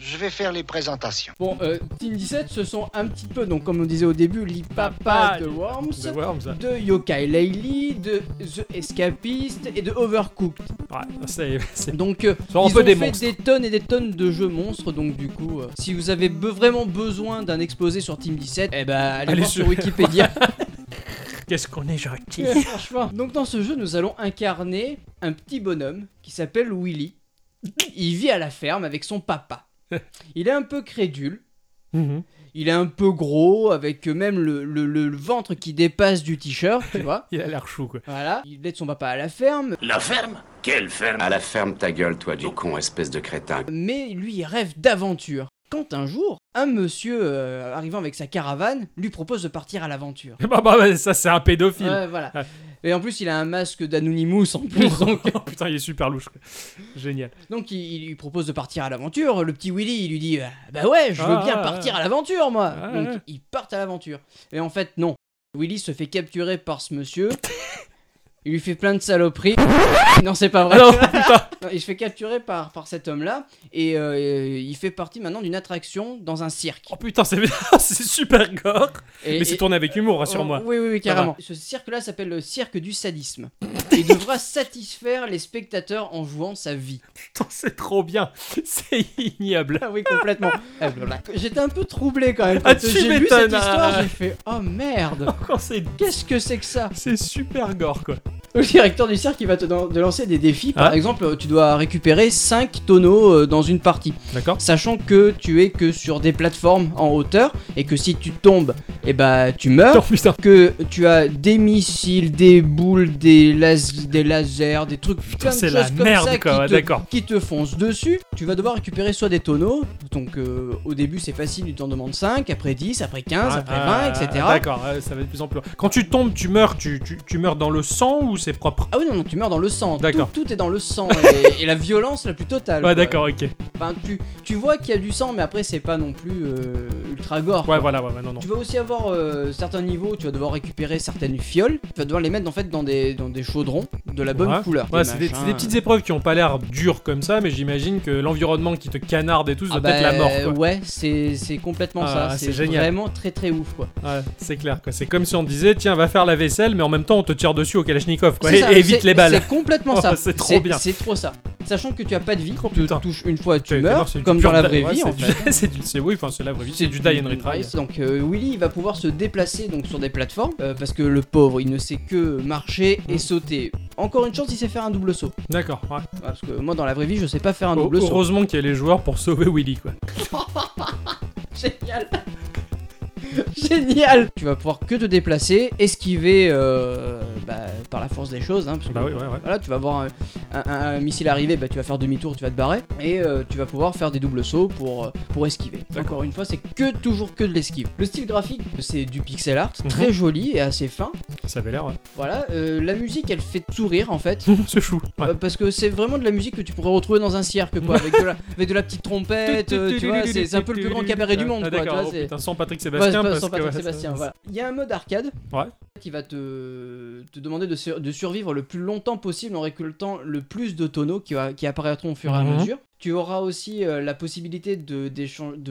je 0.00 0.16
vais 0.16 0.30
faire 0.30 0.52
les 0.52 0.62
présentations. 0.62 1.32
Bon, 1.38 1.56
euh, 1.60 1.78
Team 1.98 2.16
17, 2.16 2.46
ce 2.48 2.64
sont 2.64 2.88
un 2.94 3.06
petit 3.06 3.26
peu, 3.26 3.46
donc 3.46 3.64
comme 3.64 3.80
on 3.80 3.84
disait 3.84 4.06
au 4.06 4.12
début, 4.12 4.44
l'IPAPA 4.44 5.38
de 5.40 5.46
Worms, 5.46 5.90
The 5.90 6.14
Worms. 6.14 6.56
de 6.60 6.78
Yokai 6.78 7.26
Laylee, 7.26 7.94
de 7.94 8.22
The 8.44 8.66
Escapist 8.74 9.68
et 9.74 9.82
de 9.82 9.90
Overcooked. 9.90 10.64
Ouais, 10.90 10.98
c'est. 11.26 11.58
c'est- 11.74 11.96
Donc, 11.96 12.24
euh, 12.24 12.34
ils 12.38 12.52
peu 12.52 12.58
ont 12.58 12.68
des 12.84 12.94
fait 12.96 13.06
monstres. 13.06 13.20
des 13.20 13.34
tonnes 13.34 13.64
et 13.64 13.70
des 13.70 13.80
tonnes 13.80 14.10
de 14.12 14.30
jeux 14.30 14.48
monstres. 14.48 14.92
Donc, 14.92 15.16
du 15.16 15.28
coup, 15.28 15.60
euh, 15.60 15.68
si 15.78 15.92
vous 15.94 16.10
avez 16.10 16.28
be- 16.28 16.48
vraiment 16.50 16.86
besoin 16.86 17.42
d'un 17.42 17.60
exposé 17.60 18.00
sur 18.00 18.18
Team 18.18 18.36
17, 18.36 18.70
eh 18.74 18.84
ben, 18.84 18.94
allez, 18.96 19.32
Allez 19.32 19.40
voir 19.42 19.50
sur- 19.50 19.62
sur 19.64 19.68
Wikipédia. 19.68 20.30
Qu'est-ce 21.46 21.66
qu'on 21.68 21.88
est 21.88 21.98
gentil. 21.98 22.44
Franchement. 22.44 23.10
Donc, 23.12 23.32
dans 23.32 23.44
ce 23.44 23.62
jeu, 23.62 23.74
nous 23.74 23.96
allons 23.96 24.14
incarner 24.18 24.98
un 25.22 25.32
petit 25.32 25.60
bonhomme 25.60 26.06
qui 26.22 26.30
s'appelle 26.30 26.72
Willy. 26.72 27.14
Il 27.96 28.14
vit 28.16 28.30
à 28.30 28.38
la 28.38 28.50
ferme 28.50 28.84
avec 28.84 29.02
son 29.04 29.18
papa. 29.20 29.64
Il 30.34 30.48
est 30.48 30.52
un 30.52 30.62
peu 30.62 30.82
crédule. 30.82 31.42
Mhm. 31.92 32.22
Il 32.54 32.68
est 32.68 32.72
un 32.72 32.86
peu 32.86 33.10
gros, 33.12 33.70
avec 33.70 34.06
même 34.06 34.38
le, 34.40 34.64
le- 34.64 34.86
le- 34.86 35.08
le 35.08 35.16
ventre 35.16 35.54
qui 35.54 35.74
dépasse 35.74 36.22
du 36.22 36.38
t-shirt, 36.38 36.82
tu 36.90 37.00
vois. 37.02 37.26
Il 37.32 37.40
a 37.40 37.46
l'air 37.46 37.68
chou 37.68 37.86
quoi. 37.86 38.00
Voilà. 38.06 38.42
Il 38.44 38.66
aide 38.66 38.76
son 38.76 38.86
papa 38.86 39.08
à 39.08 39.16
la 39.16 39.28
ferme, 39.28 39.76
La 39.80 40.00
ferme? 40.00 40.42
Quelle 40.62 40.88
ferme? 40.90 41.20
À 41.20 41.28
la 41.28 41.40
ferme 41.40 41.74
ta 41.76 41.92
gueule, 41.92 42.16
toi, 42.18 42.36
du 42.36 42.48
con, 42.48 42.76
espèce 42.76 43.10
de 43.10 43.20
crétin. 43.20 43.62
mais 43.70 44.08
lui, 44.08 44.34
il 44.34 44.44
rêve 44.44 44.72
d'aventure. 44.78 45.48
Quand 45.70 45.92
un 45.92 46.06
jour, 46.06 46.38
un 46.54 46.64
monsieur 46.66 47.18
euh, 47.22 47.74
arrivant 47.76 47.98
avec 47.98 48.14
sa 48.14 48.26
caravane 48.26 48.86
lui 48.96 49.10
propose 49.10 49.42
de 49.42 49.48
partir 49.48 49.84
à 49.84 49.88
l'aventure. 49.88 50.36
Bah, 50.48 50.60
bah, 50.64 50.76
bah, 50.78 50.96
ça, 50.96 51.12
c'est 51.14 51.28
un 51.28 51.40
pédophile. 51.40 51.86
Ouais, 51.86 52.06
voilà. 52.06 52.32
Et 52.84 52.92
en 52.94 53.00
plus, 53.00 53.20
il 53.20 53.28
a 53.28 53.38
un 53.38 53.44
masque 53.44 53.84
d'Anonymous 53.84 54.54
en 54.56 54.60
plus. 54.60 54.98
donc, 55.00 55.20
Oh, 55.34 55.40
putain, 55.40 55.68
il 55.68 55.74
est 55.74 55.80
super 55.80 56.10
louche. 56.10 56.28
Génial. 56.96 57.30
donc 57.50 57.70
il, 57.70 57.78
il 57.78 58.06
lui 58.08 58.14
propose 58.14 58.46
de 58.46 58.52
partir 58.52 58.84
à 58.84 58.90
l'aventure. 58.90 59.44
Le 59.44 59.52
petit 59.52 59.70
Willy, 59.70 60.04
il 60.04 60.10
lui 60.10 60.18
dit 60.18 60.40
euh, 60.40 60.46
Bah 60.72 60.86
ouais, 60.88 61.08
je 61.12 61.22
veux 61.22 61.36
Ah, 61.36 61.42
bien 61.44 61.54
ah, 61.56 61.62
partir 61.62 61.96
à 61.96 62.02
l'aventure, 62.02 62.50
moi. 62.50 62.74
Ah, 62.80 62.92
donc 62.92 63.20
ils 63.26 63.40
partent 63.40 63.72
à 63.72 63.78
l'aventure. 63.78 64.20
Et 64.52 64.60
en 64.60 64.70
fait, 64.70 64.92
non. 64.96 65.14
Willy 65.56 65.78
se 65.78 65.92
fait 65.92 66.06
capturer 66.06 66.58
par 66.58 66.80
ce 66.80 66.94
monsieur. 66.94 67.30
Il 68.44 68.52
lui 68.52 68.60
fait 68.60 68.76
plein 68.76 68.94
de 68.94 69.00
saloperies. 69.02 69.56
non, 70.24 70.34
c'est 70.34 70.48
pas 70.48 70.64
vrai. 70.64 70.78
Ah 70.80 70.84
non, 70.84 70.92
putain. 71.06 71.48
Non, 71.62 71.68
il 71.72 71.80
se 71.80 71.86
fait 71.86 71.96
capturer 71.96 72.40
par, 72.40 72.70
par 72.72 72.86
cet 72.86 73.08
homme-là. 73.08 73.46
Et 73.72 73.98
euh, 73.98 74.58
il 74.58 74.74
fait 74.76 74.90
partie 74.92 75.20
maintenant 75.20 75.42
d'une 75.42 75.56
attraction 75.56 76.16
dans 76.22 76.42
un 76.44 76.48
cirque. 76.48 76.84
Oh 76.90 76.96
putain, 76.96 77.24
c'est 77.24 77.36
c'est 77.78 78.02
super 78.04 78.52
gore. 78.54 78.92
Et- 79.26 79.38
Mais 79.40 79.44
c'est 79.44 79.56
tourné 79.56 79.76
avec 79.76 79.94
humour, 79.96 80.20
rassure-moi. 80.20 80.60
Oh, 80.64 80.68
oui, 80.68 80.78
oui, 80.78 81.00
carrément. 81.00 81.36
Ce 81.40 81.52
cirque-là 81.54 82.00
s'appelle 82.00 82.28
le 82.28 82.40
cirque 82.40 82.78
du 82.78 82.92
sadisme. 82.92 83.50
Il 83.92 84.06
devra 84.06 84.38
satisfaire 84.38 85.26
les 85.26 85.38
spectateurs 85.40 86.14
en 86.14 86.24
jouant 86.24 86.54
sa 86.54 86.74
vie. 86.74 87.00
Putain, 87.14 87.46
c'est 87.50 87.74
trop 87.76 88.02
bien. 88.04 88.30
C'est 88.64 89.04
ignoble. 89.18 89.78
Ah 89.82 89.90
oui, 89.90 90.04
complètement. 90.04 90.52
Eh. 90.80 90.86
J'étais 91.34 91.60
un 91.60 91.68
peu 91.68 91.84
troublé 91.84 92.34
quand 92.34 92.46
même. 92.46 92.60
Ah, 92.64 92.74
Quand 92.76 92.86
j'ai 92.88 93.02
lu 93.02 93.20
m'étonnes, 93.20 93.50
cette 93.50 93.58
histoire, 93.60 94.02
j'ai 94.02 94.08
fait 94.08 94.36
Oh 94.46 94.60
merde 94.60 95.34
Qu'est-ce 95.98 96.24
que 96.24 96.38
c'est 96.38 96.58
que 96.58 96.64
ça? 96.64 96.88
C'est 96.94 97.16
super 97.16 97.74
gore 97.74 98.04
quoi. 98.04 98.16
Le 98.54 98.62
directeur 98.64 99.06
du 99.06 99.16
cirque, 99.16 99.36
il 99.40 99.46
va 99.46 99.56
te, 99.56 99.66
lancer 99.98 100.26
des 100.26 100.38
défis. 100.38 100.72
Par 100.72 100.86
Ah. 100.92 100.96
exemple, 100.96 101.36
tu 101.36 101.46
dois 101.46 101.76
récupérer 101.76 102.30
5 102.30 102.84
tonneaux 102.86 103.32
euh, 103.32 103.46
dans 103.46 103.62
une 103.62 103.78
partie. 103.78 104.14
D'accord 104.34 104.56
Sachant 104.58 104.96
que 104.96 105.32
tu 105.38 105.62
es 105.62 105.70
que 105.70 105.92
sur 105.92 106.18
des 106.18 106.32
plateformes 106.32 106.90
en 106.96 107.08
hauteur 107.10 107.52
et 107.76 107.84
que 107.84 107.94
si 107.96 108.14
tu 108.16 108.30
tombes, 108.30 108.74
eh 109.06 109.12
bah 109.12 109.52
tu 109.52 109.68
meurs. 109.70 109.96
Oh 109.98 110.02
putain. 110.02 110.32
que 110.32 110.72
tu 110.90 111.06
as 111.06 111.28
des 111.28 111.58
missiles, 111.58 112.32
des 112.32 112.62
boules, 112.62 113.16
des, 113.18 113.52
las- 113.52 114.06
des 114.08 114.24
lasers, 114.24 114.86
des 114.88 114.96
trucs 114.98 115.18
de 115.18 115.50
c'est 115.50 115.70
la 115.70 115.84
comme 115.84 116.02
merde, 116.04 116.28
ça 116.28 116.38
quoi, 116.38 116.60
qui, 116.60 116.66
te, 116.66 116.72
d'accord. 116.72 117.02
qui 117.10 117.22
te 117.22 117.38
foncent 117.38 117.76
dessus. 117.76 118.18
Tu 118.34 118.44
vas 118.44 118.54
devoir 118.54 118.74
récupérer 118.74 119.12
soit 119.12 119.28
des 119.28 119.40
tonneaux, 119.40 119.84
donc 120.10 120.36
euh, 120.36 120.72
au 120.84 120.94
début 120.94 121.18
c'est 121.18 121.32
facile, 121.32 121.66
tu 121.66 121.74
t'en 121.74 121.88
demandes 121.88 122.14
5, 122.14 122.48
après 122.50 122.74
10, 122.74 123.02
après 123.02 123.22
15, 123.22 123.56
après 123.58 123.74
20, 123.76 123.80
Ah, 123.86 124.08
etc. 124.08 124.44
D'accord, 124.48 124.82
ouais, 124.84 125.00
ça 125.00 125.14
va 125.14 125.20
de 125.22 125.26
plus 125.26 125.42
en 125.42 125.48
plus. 125.48 125.60
Quand 125.76 125.88
tu 125.90 126.08
tombes, 126.08 126.32
tu 126.34 126.48
meurs, 126.48 126.76
tu, 126.76 127.00
tu, 127.04 127.18
tu 127.26 127.38
meurs 127.38 127.56
dans 127.56 127.70
le 127.70 127.82
sang 127.82 128.17
ou 128.22 128.36
c'est 128.36 128.52
propre 128.52 128.88
Ah 128.92 128.96
oui, 128.98 129.06
non, 129.08 129.14
non, 129.16 129.24
tu 129.24 129.36
meurs 129.36 129.50
dans 129.50 129.58
le 129.58 129.68
sang. 129.68 129.96
D'accord. 129.98 130.28
Tout, 130.32 130.44
tout 130.44 130.52
est 130.52 130.56
dans 130.56 130.68
le 130.68 130.78
sang 130.78 131.08
et, 131.58 131.62
et 131.62 131.66
la 131.66 131.74
violence 131.74 132.26
la 132.26 132.34
plus 132.34 132.46
totale. 132.46 132.84
Ouais, 132.84 132.94
d'accord, 132.94 133.28
ok. 133.28 133.48
Enfin, 133.76 133.94
tu, 134.04 134.18
tu 134.44 134.54
vois 134.54 134.76
qu'il 134.76 134.90
y 134.90 134.92
a 134.92 135.00
du 135.00 135.12
sang, 135.12 135.32
mais 135.32 135.42
après 135.42 135.62
c'est 135.62 135.80
pas 135.80 135.96
non 135.96 136.12
plus 136.12 136.44
euh, 136.44 136.88
ultra 137.18 137.40
gore. 137.40 137.68
Ouais, 137.68 137.78
voilà, 137.78 138.02
ouais, 138.02 138.12
ouais, 138.12 138.22
non, 138.22 138.32
non. 138.32 138.40
Tu 138.40 138.48
vas 138.48 138.56
aussi 138.56 138.78
avoir 138.78 139.08
euh, 139.08 139.52
certains 139.52 139.82
niveaux, 139.82 140.16
tu 140.16 140.26
vas 140.26 140.32
devoir 140.32 140.52
récupérer 140.52 140.98
certaines 140.98 141.38
fioles, 141.38 141.78
tu 141.94 141.98
vas 141.98 142.04
devoir 142.04 142.20
les 142.22 142.30
mettre 142.30 142.48
en 142.48 142.52
fait 142.52 142.70
dans 142.70 142.82
des, 142.82 143.14
dans 143.14 143.28
des 143.28 143.42
chaudrons 143.42 143.86
de 144.12 144.22
la 144.22 144.32
bonne 144.34 144.48
Ouais. 144.48 144.62
couleur. 144.64 144.86
Ouais, 144.92 145.04
c'est 145.04 145.18
des, 145.18 145.28
petites 145.28 145.74
épreuves 145.74 146.02
qui 146.02 146.12
ont 146.12 146.20
pas 146.20 146.34
l'air 146.34 146.58
dures 146.58 147.02
comme 147.02 147.22
ça, 147.22 147.40
mais 147.40 147.50
j'imagine 147.50 148.00
que 148.00 148.10
l'environnement 148.10 148.76
qui 148.76 148.88
te 148.88 148.98
canarde 148.98 149.48
et 149.50 149.56
tout, 149.56 149.66
ça 149.66 149.80
Ah 149.84 149.88
être 149.90 150.02
la 150.02 150.12
bah, 150.12 150.18
mort, 150.18 150.30
quoi. 150.44 150.52
Ouais, 150.52 150.80
c'est 150.84 151.58
complètement 151.62 152.02
Ah, 152.06 152.30
ça. 152.30 152.38
c'est 152.38 152.52
génial. 152.52 152.82
vraiment 152.82 153.08
très 153.08 153.30
très 153.30 153.50
ouf 153.50 153.72
quoi. 153.76 153.88
Ouais, 154.02 154.20
c'est 154.38 154.56
clair, 154.56 154.80
quoi. 154.82 154.92
C'est 154.92 155.06
comme 155.06 155.24
si 155.24 155.36
on 155.36 155.42
disait, 155.42 155.74
tiens, 155.74 155.94
va 155.94 156.08
faire 156.08 156.24
la 156.24 156.36
vaisselle, 156.36 156.74
mais 156.74 156.82
en 156.82 156.88
même 156.88 157.04
temps, 157.04 157.18
on 157.18 157.22
te 157.22 157.32
tire 157.32 157.54
dessus 157.54 157.76
au 157.76 157.84
Kalachnikov, 157.84 158.38
quoi. 158.38 158.52
Et, 158.52 158.60
ça, 158.60 158.72
évite 158.72 159.02
les 159.02 159.14
balles. 159.14 159.32
C'est 159.32 159.46
complètement 159.48 159.94
Oh, 159.96 160.00
ça. 160.00 160.16
c'est 160.16 160.34
trop 160.34 160.60
bien. 160.60 160.78
C'est 160.78 160.96
trop 160.96 161.16
ça. 161.16 161.32
Sachant 161.64 161.92
que 161.92 162.02
tu 162.02 162.14
as 162.14 162.20
pas 162.20 162.34
de 162.34 162.40
vie, 162.40 162.54
tu 162.74 162.86
touches 163.02 163.22
une 163.26 163.36
fois, 163.36 163.60
tu 163.60 163.78
meurs, 163.80 164.06
comme 164.24 164.40
dans 164.40 164.52
la 164.52 164.62
vraie 164.62 164.82
vie 164.82 164.96
c'est 164.98 165.04
en 165.04 165.10
du- 165.12 165.22
fait. 165.24 165.70
c'est 165.82 166.00
oui, 166.00 166.14
enfin 166.14 166.30
c'est 166.30 166.42
la 166.44 166.52
vraie 166.52 166.64
vie, 166.64 166.72
c'est 166.74 166.86
du 166.86 167.00
die 167.12 167.20
and 167.20 167.28
retry. 167.28 167.64
Donc 167.74 167.98
euh, 167.98 168.20
Willy 168.22 168.52
il 168.52 168.58
va 168.58 168.68
pouvoir 168.68 168.96
se 168.96 169.08
déplacer 169.08 169.68
donc 169.68 169.86
sur 169.86 169.98
des 169.98 170.10
plateformes 170.10 170.52
euh, 170.60 170.74
parce 170.74 170.92
que 170.92 171.02
le 171.02 171.20
pauvre 171.20 171.60
il 171.60 171.70
ne 171.70 171.78
sait 171.78 171.96
que 171.96 172.40
marcher 172.40 173.00
et 173.08 173.18
sauter. 173.18 173.72
Encore 173.96 174.26
une 174.26 174.34
chance 174.34 174.48
il 174.50 174.56
sait 174.56 174.68
faire 174.68 174.84
un 174.84 174.90
double 174.90 175.14
saut. 175.14 175.32
D'accord, 175.48 175.80
ouais. 175.90 175.98
Parce 176.22 176.40
que 176.40 176.52
moi 176.52 176.74
dans 176.74 176.84
la 176.84 176.94
vraie 176.94 177.06
vie 177.06 177.16
je 177.16 177.26
sais 177.26 177.40
pas 177.40 177.52
faire 177.52 177.70
un 177.70 177.76
double 177.76 178.00
saut. 178.00 178.08
Heureusement 178.10 178.44
qu'il 178.44 178.56
y 178.56 178.62
a 178.62 178.62
les 178.62 178.74
joueurs 178.74 179.02
pour 179.02 179.18
sauver 179.18 179.46
Willy 179.48 179.76
quoi. 179.76 179.92
Génial. 181.54 182.08
Génial. 183.68 184.28
Tu 184.36 184.44
vas 184.44 184.56
pouvoir 184.56 184.80
que 184.80 184.94
te 184.94 185.04
déplacer, 185.04 185.70
esquiver 185.78 186.48
euh, 186.50 187.20
bah, 187.46 187.54
par 187.90 188.00
la 188.00 188.08
force 188.08 188.30
des 188.30 188.40
choses. 188.40 188.68
Hein, 188.68 188.76
parce 188.76 188.88
que, 188.88 188.92
Bah 188.92 189.02
oui, 189.04 189.12
ouais, 189.12 189.18
ouais. 189.20 189.38
Voilà, 189.42 189.58
tu 189.58 189.70
vas 189.70 189.78
voir 189.78 190.00
un, 190.02 190.08
un- 190.52 190.70
un 190.96 191.00
missile 191.00 191.28
arriver, 191.28 191.56
bah, 191.56 191.68
tu 191.68 191.76
vas 191.76 191.82
faire 191.82 191.98
demi-tour, 191.98 192.36
tu 192.36 192.44
vas 192.44 192.50
te 192.50 192.56
barrer, 192.56 192.80
et 193.00 193.20
euh, 193.20 193.42
tu 193.48 193.58
vas 193.58 193.66
pouvoir 193.66 193.94
faire 193.94 194.10
des 194.10 194.20
doubles 194.20 194.44
sauts 194.44 194.68
pour, 194.68 195.06
euh, 195.06 195.10
pour 195.32 195.46
esquiver. 195.46 195.78
D'accord. 195.90 196.08
Encore 196.18 196.22
une 196.24 196.32
fois, 196.32 196.44
c'est 196.44 196.58
que 196.74 196.90
toujours 196.96 197.34
que 197.34 197.44
de 197.44 197.52
l'esquive. 197.52 197.88
Le 197.98 198.04
style 198.06 198.26
graphique, 198.26 198.62
c'est 198.78 199.04
du 199.04 199.20
pixel 199.20 199.58
art, 199.58 199.72
Mhm. 199.84 199.90
très 199.90 200.12
joli 200.12 200.52
et 200.54 200.60
assez 200.60 200.88
fin. 200.88 201.10
Ça 201.44 201.60
avait 201.60 201.70
l'air. 201.72 201.84
ouais. 201.86 201.94
Voilà, 202.16 202.46
euh, 202.50 202.80
la 202.80 202.94
musique, 202.94 203.30
elle 203.30 203.40
fait 203.40 203.62
sourire 203.72 204.10
en 204.10 204.18
fait. 204.18 204.44
c'est 204.68 204.80
chou. 204.80 205.00
Ouais. 205.18 205.28
Euh, 205.28 205.34
parce 205.34 205.56
que 205.56 205.70
c'est 205.70 205.88
vraiment 205.88 206.18
de 206.18 206.24
la 206.24 206.30
musique 206.30 206.56
que 206.56 206.62
tu 206.62 206.72
pourrais 206.72 206.90
retrouver 206.90 207.18
dans 207.20 207.36
un 207.36 207.42
cirque 207.42 207.78
quoi, 207.80 207.96
avec 207.96 208.12
de 208.18 208.24
la, 208.24 208.36
avec 208.56 208.68
de 208.68 208.74
la 208.74 208.82
petite 208.82 209.02
trompette, 209.02 209.68
tu 209.98 210.06
vois, 210.06 210.22
c'est 210.26 210.54
un 210.54 210.62
peu 210.62 210.72
le 210.72 210.80
plus 210.80 210.90
grand 210.90 211.04
cabaret 211.04 211.36
du 211.36 211.44
monde 211.44 211.68
Ah, 211.72 211.84
quoi, 211.84 212.02
oh, 212.06 212.10
putain, 212.10 212.38
sans 212.38 212.54
Patrick 212.54 212.80
Sébastien. 212.80 213.22
Pas- 213.28 213.34
parce 213.34 213.40
sans 213.40 213.46
que, 213.48 213.52
Patrick 213.52 213.72
ouais, 213.74 213.78
Sébastien, 213.82 214.10
ça- 214.10 214.16
voilà. 214.16 214.34
Il 214.48 214.54
y 214.54 214.60
a 214.60 214.68
un 214.68 214.72
mode 214.72 214.92
arcade 214.92 215.30
Ouais. 215.52 215.64
qui 216.00 216.10
va 216.10 216.22
te, 216.22 217.22
te 217.32 217.40
demander 217.40 217.66
de, 217.66 217.74
sur- 217.76 218.00
de 218.00 218.10
survivre 218.12 218.52
le 218.54 218.62
plus 218.62 218.80
longtemps 218.80 219.16
possible 219.18 219.56
en 219.56 219.60
récoltant 219.60 220.18
le 220.24 220.42
plus 220.42 220.76
de 220.76 220.86
tonneaux 220.86 221.20
qui, 221.20 221.34
va- 221.34 221.52
qui 221.52 221.66
apparaîtront 221.66 222.12
au 222.12 222.14
fur 222.14 222.32
et 222.32 222.36
à 222.36 222.42
Mhm. 222.42 222.56
mesure. 222.58 222.78
Tu 222.98 223.12
auras 223.12 223.38
aussi 223.40 223.84
euh, 223.84 224.00
la 224.02 224.14
possibilité 224.14 224.76
de, 224.76 225.10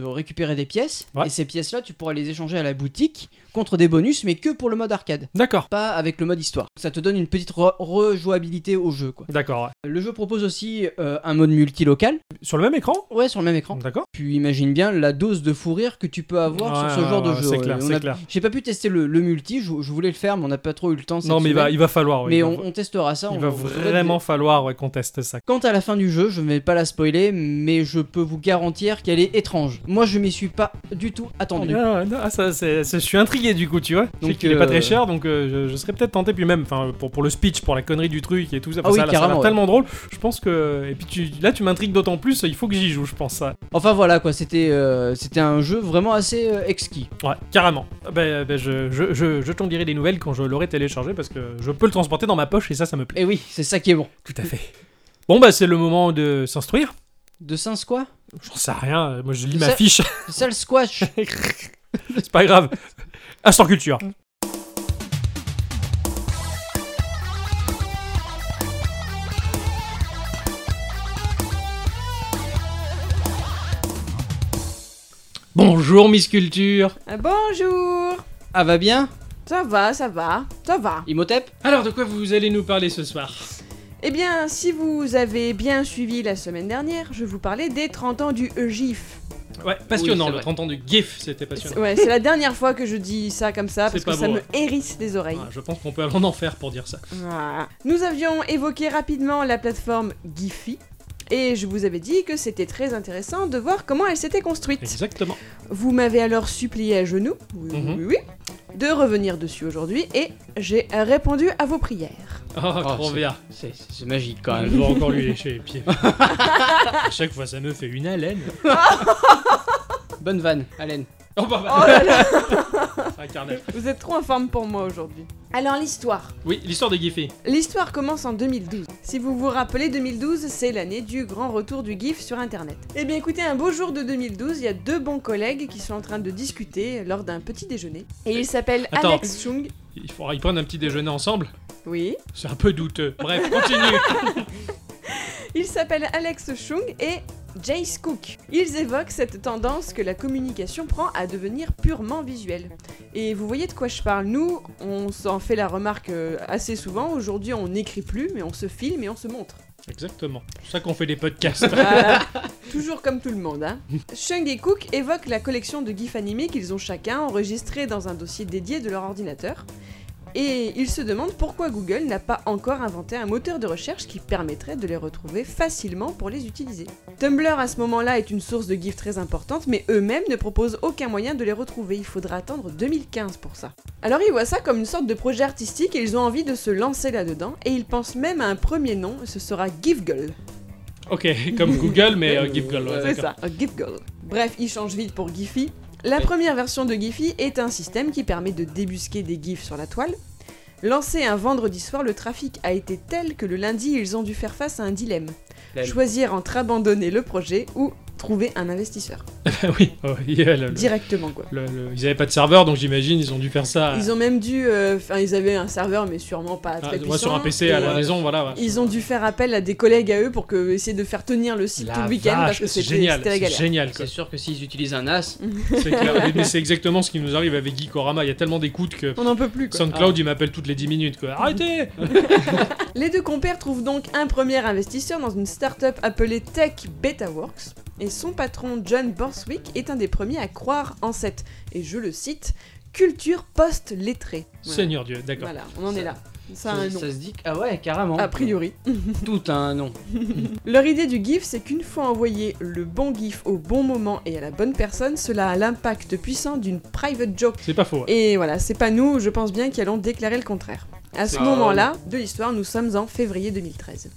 récupérer 0.04 0.56
des 0.56 0.66
pièces. 0.66 1.08
Ouais. 1.14 1.28
Et 1.28 1.30
ces 1.30 1.46
pièces-là, 1.46 1.82
tu 1.82 1.94
pourras 1.94 2.14
les 2.14 2.30
échanger 2.30 2.58
à 2.58 2.64
la 2.64 2.74
boutique 2.74 3.30
contre 3.54 3.76
des 3.76 3.88
bonus, 3.88 4.24
mais 4.24 4.36
que 4.36 4.50
pour 4.50 4.70
le 4.70 4.76
mode 4.76 4.92
arcade. 4.92 5.28
D'accord, 5.36 5.68
Pas 5.70 5.90
avec 5.92 6.20
le 6.22 6.26
mode 6.28 6.40
histoire. 6.40 6.68
Ça 6.80 6.92
te 6.92 7.00
donne 7.00 7.18
une 7.18 7.28
petite 7.28 7.52
re- 7.52 7.74
rejouabilité 7.80 8.76
au 8.76 8.92
jeu. 8.92 9.12
Quoi. 9.12 9.26
d'accord. 9.30 9.64
ouais. 9.66 9.90
Le 9.90 10.00
jeu 10.00 10.14
propose 10.14 10.44
aussi 10.44 10.88
euh, 11.00 11.20
un 11.24 11.34
mode 11.34 11.50
multilocal. 11.50 12.16
Sur 12.42 12.58
le 12.58 12.64
même 12.64 12.76
écran? 12.76 12.94
Ouais, 13.12 13.28
sur 13.30 13.40
le 13.42 13.46
même 13.46 13.56
écran. 13.56 13.76
D'accord. 13.78 14.06
Tu 14.14 14.34
imagines 14.34 14.74
bien 14.74 14.92
la 14.92 15.12
dose 15.12 15.42
de 15.42 15.54
fou 15.54 15.74
rire 15.74 15.98
que 15.98 16.08
tu 16.08 16.24
peux 16.24 16.40
avoir 16.40 16.72
Ouais, 16.84 16.90
sur 16.94 17.04
ce 17.04 17.10
genre 17.10 17.22
de 17.24 17.34
jeu. 17.34 17.50
C'est 17.50 17.58
clair, 17.60 17.82
c'est 17.82 17.96
a- 17.96 18.00
clair. 18.00 18.18
J'ai 18.30 18.42
pas 18.42 18.50
pu 18.52 18.62
tester 18.62 18.90
le, 18.90 19.08
le 19.08 19.20
multi, 19.22 19.62
je, 19.62 19.74
je 19.82 19.92
voulais 19.92 20.10
le 20.10 20.14
faire, 20.16 20.38
mais 20.38 20.46
on 20.46 20.50
n'a 20.50 20.58
pas 20.58 20.74
trop 20.74 20.92
eu 20.92 20.96
le 20.96 21.04
temps. 21.04 21.20
cette 21.20 21.30
Non, 21.30 21.40
mais 21.40 21.50
il 21.50 21.54
va, 21.56 21.62
semaine. 21.64 21.74
il 21.74 21.80
va 21.80 21.88
falloir. 21.88 22.26
Mais 22.28 22.44
on, 22.44 22.56
va- 22.58 22.64
on 22.64 22.72
testera 22.72 23.16
ça. 23.16 23.30
il 23.32 23.38
on 23.38 23.40
va 23.42 23.50
vraiment 23.50 24.20
falloir 24.20 24.76
qu'on 24.76 24.90
teste 24.90 25.22
ça. 25.24 25.40
Quant 25.46 25.60
à 25.60 25.72
la 25.72 25.82
fin 25.82 25.98
du 25.98 26.12
jeu, 26.12 26.30
je 26.30 26.42
ne 26.42 26.48
vais 26.50 26.62
pas 26.62 26.76
la 26.76 26.86
spoiler, 26.86 27.17
mais 27.34 27.84
je 27.84 28.00
peux 28.00 28.22
vous 28.22 28.38
garantir 28.38 29.02
qu'elle 29.04 29.20
est 29.20 29.36
étrange. 29.36 29.82
Moi, 29.88 30.06
je 30.06 30.20
m'y 30.20 30.32
suis 30.32 30.48
pas 30.48 30.72
du 30.96 31.12
tout 31.12 31.28
attendu. 31.40 31.76
Ah, 31.76 32.04
non, 32.06 32.18
ah, 32.22 32.30
ça, 32.30 32.52
je 32.52 32.98
suis 33.00 33.18
intrigué 33.18 33.54
du 33.54 33.68
coup, 33.68 33.80
tu 33.80 33.96
vois. 33.96 34.08
Donc, 34.22 34.38
qu'il 34.38 34.52
est 34.52 34.56
pas 34.56 34.64
euh, 34.64 34.68
très 34.68 34.82
cher, 34.82 35.06
donc 35.06 35.26
euh, 35.26 35.68
je, 35.68 35.72
je 35.72 35.76
serais 35.78 35.94
peut-être 35.94 36.12
tenté. 36.12 36.34
Puis 36.34 36.46
même, 36.46 36.62
enfin, 36.64 36.92
pour, 36.98 37.12
pour 37.12 37.24
le 37.24 37.30
speech, 37.30 37.62
pour 37.62 37.76
la 37.76 37.82
connerie 37.82 38.10
du 38.10 38.22
truc 38.22 38.54
et 38.54 38.62
tout 38.62 38.74
ça, 38.74 38.82
Ah 38.84 38.90
oui, 38.92 39.00
ça, 39.00 39.08
ça 39.12 39.36
ouais. 39.36 39.42
tellement 39.42 39.66
drôle. 39.66 39.86
Je 40.12 40.18
pense 40.18 40.40
que. 40.40 40.88
Et 40.90 40.96
puis 40.96 41.06
tu, 41.06 41.30
là, 41.42 41.52
tu 41.52 41.64
m'intrigues 41.64 41.92
d'autant 41.92 42.18
plus. 42.18 42.44
Il 42.44 42.56
faut 42.56 42.68
que 42.68 42.76
j'y 42.76 42.90
joue, 42.90 43.06
je 43.06 43.16
pense 43.16 43.34
ça. 43.34 43.56
Enfin 43.74 43.94
voilà 43.94 44.20
quoi, 44.20 44.34
c'était 44.34 44.70
euh, 44.70 45.16
c'était 45.16 45.40
un 45.40 45.62
jeu 45.62 45.80
vraiment 45.80 46.14
assez 46.14 46.50
euh, 46.50 46.64
exquis. 46.68 47.10
Ouais, 47.24 47.36
carrément. 47.52 47.86
Ben, 48.14 48.46
ben, 48.46 48.58
je, 48.58 48.90
je, 48.92 49.14
je, 49.14 49.42
je 49.42 49.52
t'en 49.52 49.68
dirai 49.68 49.86
des 49.86 49.94
nouvelles 49.94 50.20
quand 50.20 50.34
je 50.34 50.44
l'aurai 50.44 50.68
téléchargé 50.68 51.14
parce 51.14 51.30
que 51.30 51.56
je 51.62 51.72
peux 51.72 51.86
le 51.86 51.92
transporter 51.92 52.26
dans 52.26 52.36
ma 52.36 52.46
poche 52.46 52.70
et 52.72 52.74
ça, 52.76 52.86
ça 52.86 52.98
me 52.98 53.06
plaît. 53.06 53.22
Et 53.22 53.26
oui, 53.26 53.42
c'est 53.50 53.64
ça 53.64 53.80
qui 53.80 53.92
est 53.92 53.96
bon. 53.96 54.08
Tout 54.24 54.34
à 54.38 54.44
fait. 54.44 54.60
Bon, 55.28 55.40
bah, 55.40 55.52
c'est 55.52 55.68
le 55.68 55.78
moment 55.78 56.12
de 56.12 56.46
s'instruire. 56.48 56.94
De 57.40 57.56
Saint 57.56 57.76
quoi 57.86 58.08
J'en 58.42 58.56
sais 58.56 58.72
rien. 58.72 59.22
Moi, 59.24 59.34
je 59.34 59.48
lis 59.48 59.58
ma 59.58 59.68
Ça- 59.68 59.76
fiche. 59.76 60.02
Sale 60.30 60.54
squash 60.54 61.04
c'est 62.16 62.32
pas 62.32 62.46
grave. 62.46 62.70
Instant 63.44 63.66
culture. 63.66 64.00
Bonjour 75.56 76.10
Miss 76.10 76.28
Culture. 76.28 76.96
Ah, 77.08 77.18
Bonjour 77.18 78.18
Ah 78.54 78.64
va 78.64 78.78
bien? 78.78 79.10
Ça 79.46 79.64
va, 79.64 79.94
ça 79.94 80.08
va, 80.08 80.46
ça 80.66 80.78
va. 80.78 81.04
Imhotep? 81.08 81.50
Alors 81.64 81.84
de 81.84 81.90
quoi 81.90 82.04
vous 82.04 82.34
allez 82.34 82.50
nous 82.50 82.64
parler 82.64 82.90
ce 82.90 83.04
soir? 83.04 83.32
Eh 84.10 84.12
bien, 84.12 84.48
si 84.48 84.72
vous 84.72 85.16
avez 85.18 85.52
bien 85.52 85.84
suivi 85.84 86.24
la 86.24 86.38
semaine 86.38 86.70
dernière, 86.70 87.12
je 87.12 87.26
vous 87.26 87.40
parlais 87.40 87.68
des 87.68 87.90
30 87.90 88.22
ans 88.22 88.32
du 88.32 88.50
GIF. 88.70 89.20
Ouais, 89.66 89.76
passionnant, 89.90 90.28
Oui, 90.28 90.30
c'est 90.30 90.32
le 90.32 90.34
vrai. 90.36 90.42
30 90.44 90.60
ans 90.62 90.66
du 90.66 90.82
GIF, 90.88 91.18
c'était 91.20 91.46
passionnant. 91.46 91.82
Ouais, 91.82 91.96
c'est 91.98 92.06
la 92.06 92.20
dernière 92.20 92.56
fois 92.56 92.74
que 92.74 92.86
je 92.86 92.96
dis 92.96 93.32
ça 93.32 93.52
comme 93.52 93.68
ça, 93.68 93.90
C'est 93.90 94.02
parce 94.02 94.06
que 94.06 94.10
pas 94.12 94.16
ça 94.16 94.28
beau, 94.28 94.34
me 94.36 94.38
ouais. 94.38 94.46
hérisse 94.54 94.96
les 95.02 95.18
oreilles. 95.18 95.38
Je 95.52 95.60
pense 95.60 95.80
qu'on 95.80 95.92
peut 95.92 96.04
aller 96.04 96.16
en 96.16 96.24
enfer 96.24 96.56
pour 96.56 96.72
dire 96.72 96.88
ça. 96.88 97.00
Voilà. 97.12 97.68
Nous 97.84 98.02
avions 98.04 98.42
évoqué 98.44 98.88
rapidement 98.88 99.44
la 99.44 99.58
plateforme 99.58 100.14
Giphy. 100.38 100.80
Et 101.30 101.58
je 101.58 101.68
vous 101.68 101.84
avais 101.84 102.00
dit 102.00 102.24
que 102.24 102.38
c'était 102.38 102.66
très 102.66 102.94
intéressant 102.94 103.48
de 103.48 103.58
voir 103.58 103.86
comment 103.86 104.08
elle 104.08 104.16
s'était 104.16 104.40
construite. 104.40 104.80
Exactement. 104.82 105.36
Vous 105.70 105.92
m'avez 105.92 106.22
alors 106.22 106.48
supplié 106.48 107.00
à 107.00 107.04
genoux, 107.04 107.34
oui, 107.54 107.70
oui, 107.74 107.78
Mhm. 107.82 107.96
oui, 107.98 108.06
oui, 108.06 108.18
de 108.78 108.88
revenir 108.88 109.38
dessus 109.38 109.66
aujourd'hui 109.66 110.06
et 110.14 110.30
j'ai 110.56 110.88
répondu 110.92 111.50
à 111.60 111.66
vos 111.66 111.78
prières. 111.80 112.10
Oh, 112.56 112.62
Oh, 112.76 112.82
trop 112.82 113.10
c'est- 113.10 113.16
bien. 113.16 113.36
C'est 113.50 113.72
c'est 113.76 114.06
magique 114.06 114.40
quand 114.42 114.58
Je 114.58 114.62
même. 114.64 114.78
dois 114.78 114.88
encore 114.90 115.12
lui 115.12 115.26
lécher 115.28 115.54
les 115.54 115.60
pieds. 115.60 115.84
à 115.88 117.10
chaque 117.12 117.32
fois, 117.32 117.46
ça 117.46 117.60
me 117.60 117.72
fait 117.74 117.88
une 117.88 118.08
haleine. 118.08 118.40
Bonne 120.22 120.40
vanne, 120.40 120.66
Allen. 120.80 121.06
Oh 121.40 121.46
bah, 121.46 121.62
bah. 121.64 121.76
Oh 121.84 121.88
là 121.88 122.04
là, 122.04 123.28
carnage. 123.34 123.60
vous 123.74 123.88
êtes 123.88 124.00
trop 124.00 124.16
en 124.16 124.24
forme 124.24 124.48
pour 124.50 124.66
moi 124.66 124.84
aujourd'hui. 124.86 125.24
Alors 125.54 125.76
l'histoire. 125.76 126.32
Oui, 126.46 126.60
l'histoire 126.66 126.90
de 126.90 126.96
Giphy. 126.96 127.28
L'histoire 127.46 127.92
commence 127.92 128.26
en 128.26 128.34
2012. 128.34 128.88
Si 129.04 129.20
vous 129.20 129.38
vous 129.38 129.50
rappelez, 129.50 129.90
2012, 129.90 130.48
c'est 130.48 130.72
l'année 130.72 131.02
du 131.02 131.26
grand 131.26 131.50
retour 131.50 131.84
du 131.84 131.98
GIF 132.00 132.20
sur 132.20 132.40
Internet. 132.40 132.78
Eh 132.96 133.06
bien 133.06 133.16
écoutez, 133.16 133.44
un 133.44 133.56
beau 133.56 133.72
jour 133.72 133.92
de 133.92 134.02
2012, 134.02 134.58
il 134.60 134.64
y 134.64 134.68
a 134.68 134.74
deux 134.74 134.98
bons 135.00 135.20
collègues 135.20 135.68
qui 135.70 135.80
sont 135.80 135.94
en 135.94 136.02
train 136.02 136.20
de 136.20 136.32
discuter 136.32 137.04
lors 137.04 137.24
d'un 137.24 137.40
petit 137.40 137.68
déjeuner. 137.68 138.06
Et 138.26 138.34
ils 138.34 138.46
s'appellent 138.46 138.88
Attends. 138.92 139.10
Alex 139.10 139.42
Chung. 139.42 139.68
Il 139.96 140.12
faudra 140.12 140.34
y 140.34 140.40
prendre 140.40 140.60
un 140.60 140.64
petit 140.64 140.80
déjeuner 140.80 141.10
ensemble. 141.10 141.50
Oui. 141.86 142.16
C'est 142.34 142.50
un 142.50 142.56
peu 142.56 142.74
douteux. 142.74 143.16
Bref, 143.20 143.50
continue. 143.50 144.46
Ils 145.56 145.66
s'appellent 145.66 146.08
Alex 146.14 146.52
Chung 146.56 146.84
et 147.00 147.20
Jace 147.62 147.98
Cook. 147.98 148.38
Ils 148.52 148.76
évoquent 148.78 149.12
cette 149.12 149.42
tendance 149.42 149.94
que 149.94 150.02
la 150.02 150.14
communication 150.14 150.86
prend 150.86 151.10
à 151.10 151.28
devenir 151.28 151.74
purement 151.74 152.24
visuelle. 152.24 152.70
Et 153.14 153.34
vous 153.34 153.48
voyez 153.48 153.68
de 153.68 153.74
quoi 153.74 153.88
je 153.88 154.02
parle 154.02 154.26
Nous, 154.26 154.62
on 154.82 155.12
s'en 155.12 155.40
fait 155.40 155.56
la 155.56 155.68
remarque 155.68 156.10
euh, 156.10 156.38
assez 156.48 156.76
souvent. 156.76 157.12
Aujourd'hui, 157.12 157.54
on 157.54 157.68
n'écrit 157.68 158.02
plus, 158.02 158.30
mais 158.34 158.44
on 158.44 158.54
se 158.54 158.68
filme 158.68 159.04
et 159.04 159.10
on 159.10 159.16
se 159.16 159.28
montre. 159.28 159.56
Exactement. 159.90 160.42
C'est 160.50 160.62
pour 160.62 160.70
ça 160.70 160.80
qu'on 160.82 160.94
fait 160.94 161.06
des 161.06 161.16
podcasts. 161.16 161.68
Voilà. 161.68 162.20
Toujours 162.72 163.02
comme 163.02 163.22
tout 163.22 163.30
le 163.30 163.38
monde. 163.38 163.64
Hein. 163.64 163.80
Chung 164.14 164.48
et 164.48 164.58
Cook 164.58 164.88
évoquent 164.94 165.28
la 165.28 165.40
collection 165.40 165.82
de 165.82 165.92
gifs 165.92 166.16
animés 166.16 166.48
qu'ils 166.48 166.74
ont 166.74 166.78
chacun 166.78 167.22
enregistrés 167.22 167.88
dans 167.88 168.08
un 168.10 168.14
dossier 168.14 168.46
dédié 168.46 168.80
de 168.82 168.90
leur 168.90 169.04
ordinateur. 169.04 169.66
Et 170.40 170.72
ils 170.76 170.88
se 170.88 171.02
demandent 171.02 171.34
pourquoi 171.34 171.72
Google 171.72 172.04
n'a 172.06 172.20
pas 172.20 172.42
encore 172.46 172.84
inventé 172.84 173.16
un 173.16 173.26
moteur 173.26 173.58
de 173.58 173.66
recherche 173.66 174.06
qui 174.06 174.20
permettrait 174.20 174.76
de 174.76 174.86
les 174.86 174.96
retrouver 174.96 175.44
facilement 175.44 176.12
pour 176.12 176.30
les 176.30 176.46
utiliser. 176.46 176.86
Tumblr 177.18 177.58
à 177.58 177.68
ce 177.68 177.80
moment-là 177.80 178.20
est 178.20 178.30
une 178.30 178.40
source 178.40 178.68
de 178.68 178.76
gifs 178.76 178.96
très 178.96 179.18
importante, 179.18 179.66
mais 179.66 179.84
eux-mêmes 179.90 180.22
ne 180.30 180.36
proposent 180.36 180.78
aucun 180.84 181.08
moyen 181.08 181.34
de 181.34 181.44
les 181.44 181.54
retrouver. 181.54 181.98
Il 181.98 182.06
faudra 182.06 182.36
attendre 182.36 182.70
2015 182.70 183.38
pour 183.38 183.56
ça. 183.56 183.74
Alors 184.04 184.20
ils 184.28 184.32
voient 184.32 184.46
ça 184.46 184.60
comme 184.60 184.78
une 184.78 184.86
sorte 184.86 185.08
de 185.08 185.16
projet 185.16 185.44
artistique 185.44 185.96
et 185.96 186.04
ils 186.04 186.16
ont 186.16 186.22
envie 186.22 186.44
de 186.44 186.54
se 186.54 186.70
lancer 186.70 187.10
là-dedans, 187.10 187.56
et 187.66 187.72
ils 187.72 187.86
pensent 187.86 188.14
même 188.14 188.40
à 188.40 188.46
un 188.46 188.56
premier 188.56 188.96
nom, 188.96 189.16
ce 189.26 189.40
sera 189.40 189.66
GIFGirl. 189.82 190.30
ok, 191.10 191.36
comme 191.58 191.78
Google, 191.78 192.16
mais 192.16 192.38
euh, 192.38 192.44
ouais, 192.44 193.02
C'est 193.06 193.22
ça, 193.22 193.36
GIFGirl. 193.58 193.98
Bref, 194.22 194.54
il 194.60 194.70
change 194.70 194.94
vite 194.94 195.16
pour 195.16 195.34
Giphy. 195.34 195.72
La 196.04 196.22
première 196.22 196.56
version 196.56 196.86
de 196.86 196.94
Giphy 196.94 197.34
est 197.40 197.58
un 197.58 197.70
système 197.70 198.12
qui 198.12 198.24
permet 198.24 198.52
de 198.52 198.66
débusquer 198.66 199.24
des 199.24 199.40
GIFs 199.42 199.64
sur 199.64 199.78
la 199.78 199.88
toile. 199.88 200.14
Lancé 200.84 201.24
un 201.24 201.36
vendredi 201.36 201.80
soir, 201.80 202.04
le 202.04 202.14
trafic 202.14 202.60
a 202.62 202.72
été 202.72 202.98
tel 202.98 203.36
que 203.36 203.48
le 203.48 203.56
lundi, 203.56 203.94
ils 203.94 204.16
ont 204.16 204.22
dû 204.22 204.36
faire 204.36 204.54
face 204.54 204.80
à 204.80 204.84
un 204.84 204.92
dilemme. 204.92 205.28
Choisir 205.84 206.34
entre 206.34 206.58
abandonner 206.58 207.10
le 207.10 207.24
projet 207.24 207.66
ou 207.76 207.94
trouver 208.18 208.52
un 208.56 208.70
investisseur. 208.70 209.24
oui, 209.80 209.92
oh, 210.04 210.10
le- 210.28 210.70
Directement, 210.72 211.30
quoi. 211.30 211.46
le- 211.52 211.66
le- 211.66 211.90
ils 211.96 212.06
avaient 212.06 212.16
pas 212.16 212.26
de 212.26 212.32
serveur, 212.32 212.66
donc 212.66 212.76
j'imagine 212.78 213.20
ils 213.20 213.34
ont 213.34 213.38
dû 213.38 213.50
faire 213.50 213.66
ça. 213.66 213.96
Ils 213.98 214.12
ont 214.12 214.16
même 214.16 214.40
dû. 214.40 214.66
euh, 214.66 214.98
Enfin, 214.98 215.20
ils 215.20 215.36
avaient 215.36 215.56
un 215.56 215.68
serveur, 215.68 216.08
mais 216.10 216.20
sûrement 216.20 216.58
pas 216.58 216.74
Ah, 216.76 216.80
très 216.88 216.98
moi, 216.98 217.10
puissant. 217.10 217.18
sur 217.18 217.36
un 217.36 217.40
PC 217.40 217.72
à 217.72 217.80
la 217.80 217.94
maison, 217.94 218.22
voilà. 218.22 218.46
ouais. 218.46 218.52
Ils 218.58 218.80
ont 218.80 218.86
dû 218.86 219.02
faire 219.02 219.24
appel 219.24 219.54
à 219.54 219.62
des 219.62 219.76
collègues 219.76 220.12
à 220.12 220.22
eux 220.22 220.32
pour 220.32 220.48
que, 220.48 220.72
essayer 220.72 220.96
de 220.96 221.04
faire 221.04 221.24
tenir 221.24 221.56
le 221.56 221.68
site 221.68 221.88
La 221.88 221.94
tout 221.94 222.02
le 222.02 222.08
week-end 222.10 222.36
parce 222.38 222.60
que 222.60 222.68
c'est 222.68 222.82
c'était 222.82 222.96
génial, 222.96 223.18
c'était 223.20 223.30
la 223.30 223.36
c'est 223.36 223.42
galère. 223.42 223.58
génial. 223.58 223.88
quoi. 223.92 224.06
C'est 224.06 224.12
sûr 224.12 224.30
que 224.30 224.38
s'ils 224.38 224.64
utilisent 224.64 224.94
un 224.94 225.04
NAS, 225.04 225.40
C'est 225.82 225.92
clair. 225.92 226.32
Mais 226.36 226.44
c'est 226.44 226.58
exactement 226.60 227.02
ce 227.02 227.12
qui 227.12 227.20
nous 227.20 227.36
arrive 227.36 227.56
avec 227.56 227.78
Geekorama. 227.80 228.24
Il 228.24 228.28
y 228.28 228.32
a 228.32 228.36
tellement 228.36 228.60
d'écoutes 228.60 228.96
que 228.96 229.14
On 229.18 229.24
n'en 229.24 229.36
peut 229.36 229.50
plus 229.50 229.70
quoi. 229.70 229.78
SoundCloud 229.80 230.18
il 230.18 230.24
m'appelle 230.26 230.52
toutes 230.52 230.68
les 230.68 230.76
10 230.76 230.88
minutes. 230.88 231.20
Quoi. 231.20 231.32
Arrêtez 231.32 231.90
Les 232.96 233.10
deux 233.10 233.22
compères 233.22 233.60
trouvent 233.60 233.84
donc 233.84 234.06
un 234.14 234.28
premier 234.28 234.58
investisseur 234.58 235.20
dans 235.20 235.30
une 235.30 235.46
start-up 235.46 235.98
appelée 236.02 236.42
Tech 236.42 236.74
BetaWorks. 237.02 237.76
Et 238.00 238.07
son 238.10 238.32
patron 238.32 238.82
John 238.86 239.12
Borswick 239.12 239.72
est 239.76 239.90
un 239.90 239.96
des 239.96 240.08
premiers 240.08 240.38
à 240.40 240.48
croire 240.48 240.96
en 241.02 241.12
cette, 241.12 241.44
et 241.74 241.84
je 241.84 241.98
le 241.98 242.12
cite, 242.12 242.54
culture 242.94 243.44
post-lettrée. 243.44 244.46
Voilà. 244.64 244.76
Seigneur 244.76 245.04
Dieu, 245.04 245.22
d'accord. 245.26 245.50
Voilà, 245.50 245.64
on 245.80 245.86
en 245.88 245.96
est 245.96 246.04
là. 246.04 246.16
Ça 246.54 246.72
a 246.72 246.76
un 246.76 246.88
nom. 246.88 247.00
ça 247.02 247.12
se 247.12 247.16
dit 247.18 247.34
que- 247.34 247.42
Ah 247.44 247.58
ouais, 247.60 247.78
carrément. 247.84 248.18
A 248.18 248.30
priori. 248.30 248.72
Tout 249.26 249.42
a 249.50 249.54
un 249.54 249.76
nom. 249.76 249.92
Leur 250.66 250.86
idée 250.86 251.06
du 251.06 251.22
GIF, 251.24 251.44
c'est 251.44 251.60
qu'une 251.60 251.84
fois 251.84 252.08
envoyé 252.10 252.56
le 252.60 252.86
bon 252.86 253.14
GIF 253.14 253.42
au 253.44 253.58
bon 253.58 253.84
moment 253.84 254.22
et 254.26 254.38
à 254.38 254.42
la 254.42 254.50
bonne 254.52 254.72
personne, 254.72 255.18
cela 255.18 255.50
a 255.50 255.56
l'impact 255.58 256.16
puissant 256.16 256.56
d'une 256.56 256.80
private 256.80 257.38
joke. 257.38 257.56
C'est 257.62 257.74
pas 257.74 257.84
faux. 257.84 258.06
ouais. 258.06 258.12
Et 258.14 258.38
voilà, 258.38 258.60
c'est 258.60 258.76
pas 258.78 258.92
nous, 258.92 259.20
je 259.20 259.30
pense 259.30 259.52
bien, 259.52 259.70
qui 259.70 259.82
allons 259.82 259.98
déclarer 259.98 260.38
le 260.38 260.44
contraire. 260.44 260.88
À 261.18 261.28
ce 261.28 261.36
Ah, 261.40 261.44
moment-là 261.44 261.94
de 262.10 262.18
l'histoire, 262.18 262.54
nous 262.54 262.64
sommes 262.64 262.96
en 262.96 263.08
février 263.08 263.52
2013. 263.52 264.10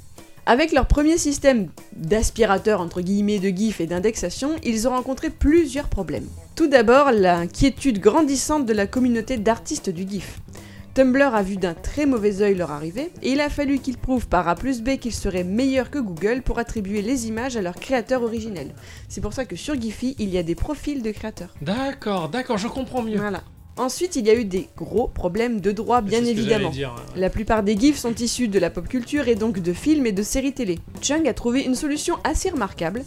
Avec 0.50 0.72
leur 0.72 0.86
premier 0.86 1.16
système 1.16 1.68
d'aspirateur 1.92 2.80
entre 2.80 3.02
guillemets 3.02 3.38
de 3.38 3.50
GIF 3.50 3.80
et 3.80 3.86
d'indexation, 3.86 4.56
ils 4.64 4.88
ont 4.88 4.90
rencontré 4.90 5.30
plusieurs 5.30 5.86
problèmes. 5.86 6.26
Tout 6.56 6.66
d'abord, 6.66 7.12
l'inquiétude 7.12 8.00
grandissante 8.00 8.66
de 8.66 8.72
la 8.72 8.88
communauté 8.88 9.36
d'artistes 9.36 9.90
du 9.90 10.02
GIF. 10.08 10.40
Tumblr 10.94 11.36
a 11.36 11.44
vu 11.44 11.56
d'un 11.56 11.74
très 11.74 12.04
mauvais 12.04 12.42
œil 12.42 12.56
leur 12.56 12.72
arrivée, 12.72 13.12
et 13.22 13.30
il 13.30 13.40
a 13.40 13.48
fallu 13.48 13.78
qu'ils 13.78 13.96
prouvent 13.96 14.26
par 14.26 14.48
A 14.48 14.56
plus 14.56 14.82
B 14.82 14.96
qu'ils 14.96 15.14
seraient 15.14 15.44
meilleurs 15.44 15.88
que 15.88 16.00
Google 16.00 16.42
pour 16.42 16.58
attribuer 16.58 17.00
les 17.00 17.28
images 17.28 17.56
à 17.56 17.62
leurs 17.62 17.76
créateurs 17.76 18.24
originels. 18.24 18.74
C'est 19.08 19.20
pour 19.20 19.34
ça 19.34 19.44
que 19.44 19.54
sur 19.54 19.80
Giphy, 19.80 20.16
il 20.18 20.30
y 20.30 20.38
a 20.38 20.42
des 20.42 20.56
profils 20.56 21.00
de 21.00 21.12
créateurs. 21.12 21.54
D'accord, 21.62 22.28
d'accord, 22.28 22.58
je 22.58 22.66
comprends 22.66 23.02
mieux. 23.02 23.18
Voilà. 23.18 23.44
Ensuite, 23.80 24.14
il 24.16 24.26
y 24.26 24.30
a 24.30 24.34
eu 24.34 24.44
des 24.44 24.68
gros 24.76 25.08
problèmes 25.08 25.62
de 25.62 25.72
droit, 25.72 26.02
bien 26.02 26.22
évidemment. 26.22 26.68
dire. 26.68 26.94
La 27.16 27.30
plupart 27.30 27.62
des 27.62 27.78
GIFs 27.78 27.96
sont 27.96 28.14
issus 28.14 28.46
de 28.46 28.58
la 28.58 28.68
pop 28.68 28.86
culture 28.86 29.26
et 29.26 29.36
donc 29.36 29.58
de 29.58 29.72
films 29.72 30.04
et 30.04 30.12
de 30.12 30.22
séries 30.22 30.52
télé. 30.52 30.78
Chung 31.00 31.26
a 31.26 31.32
trouvé 31.32 31.62
une 31.62 31.74
solution 31.74 32.18
assez 32.22 32.50
remarquable 32.50 33.04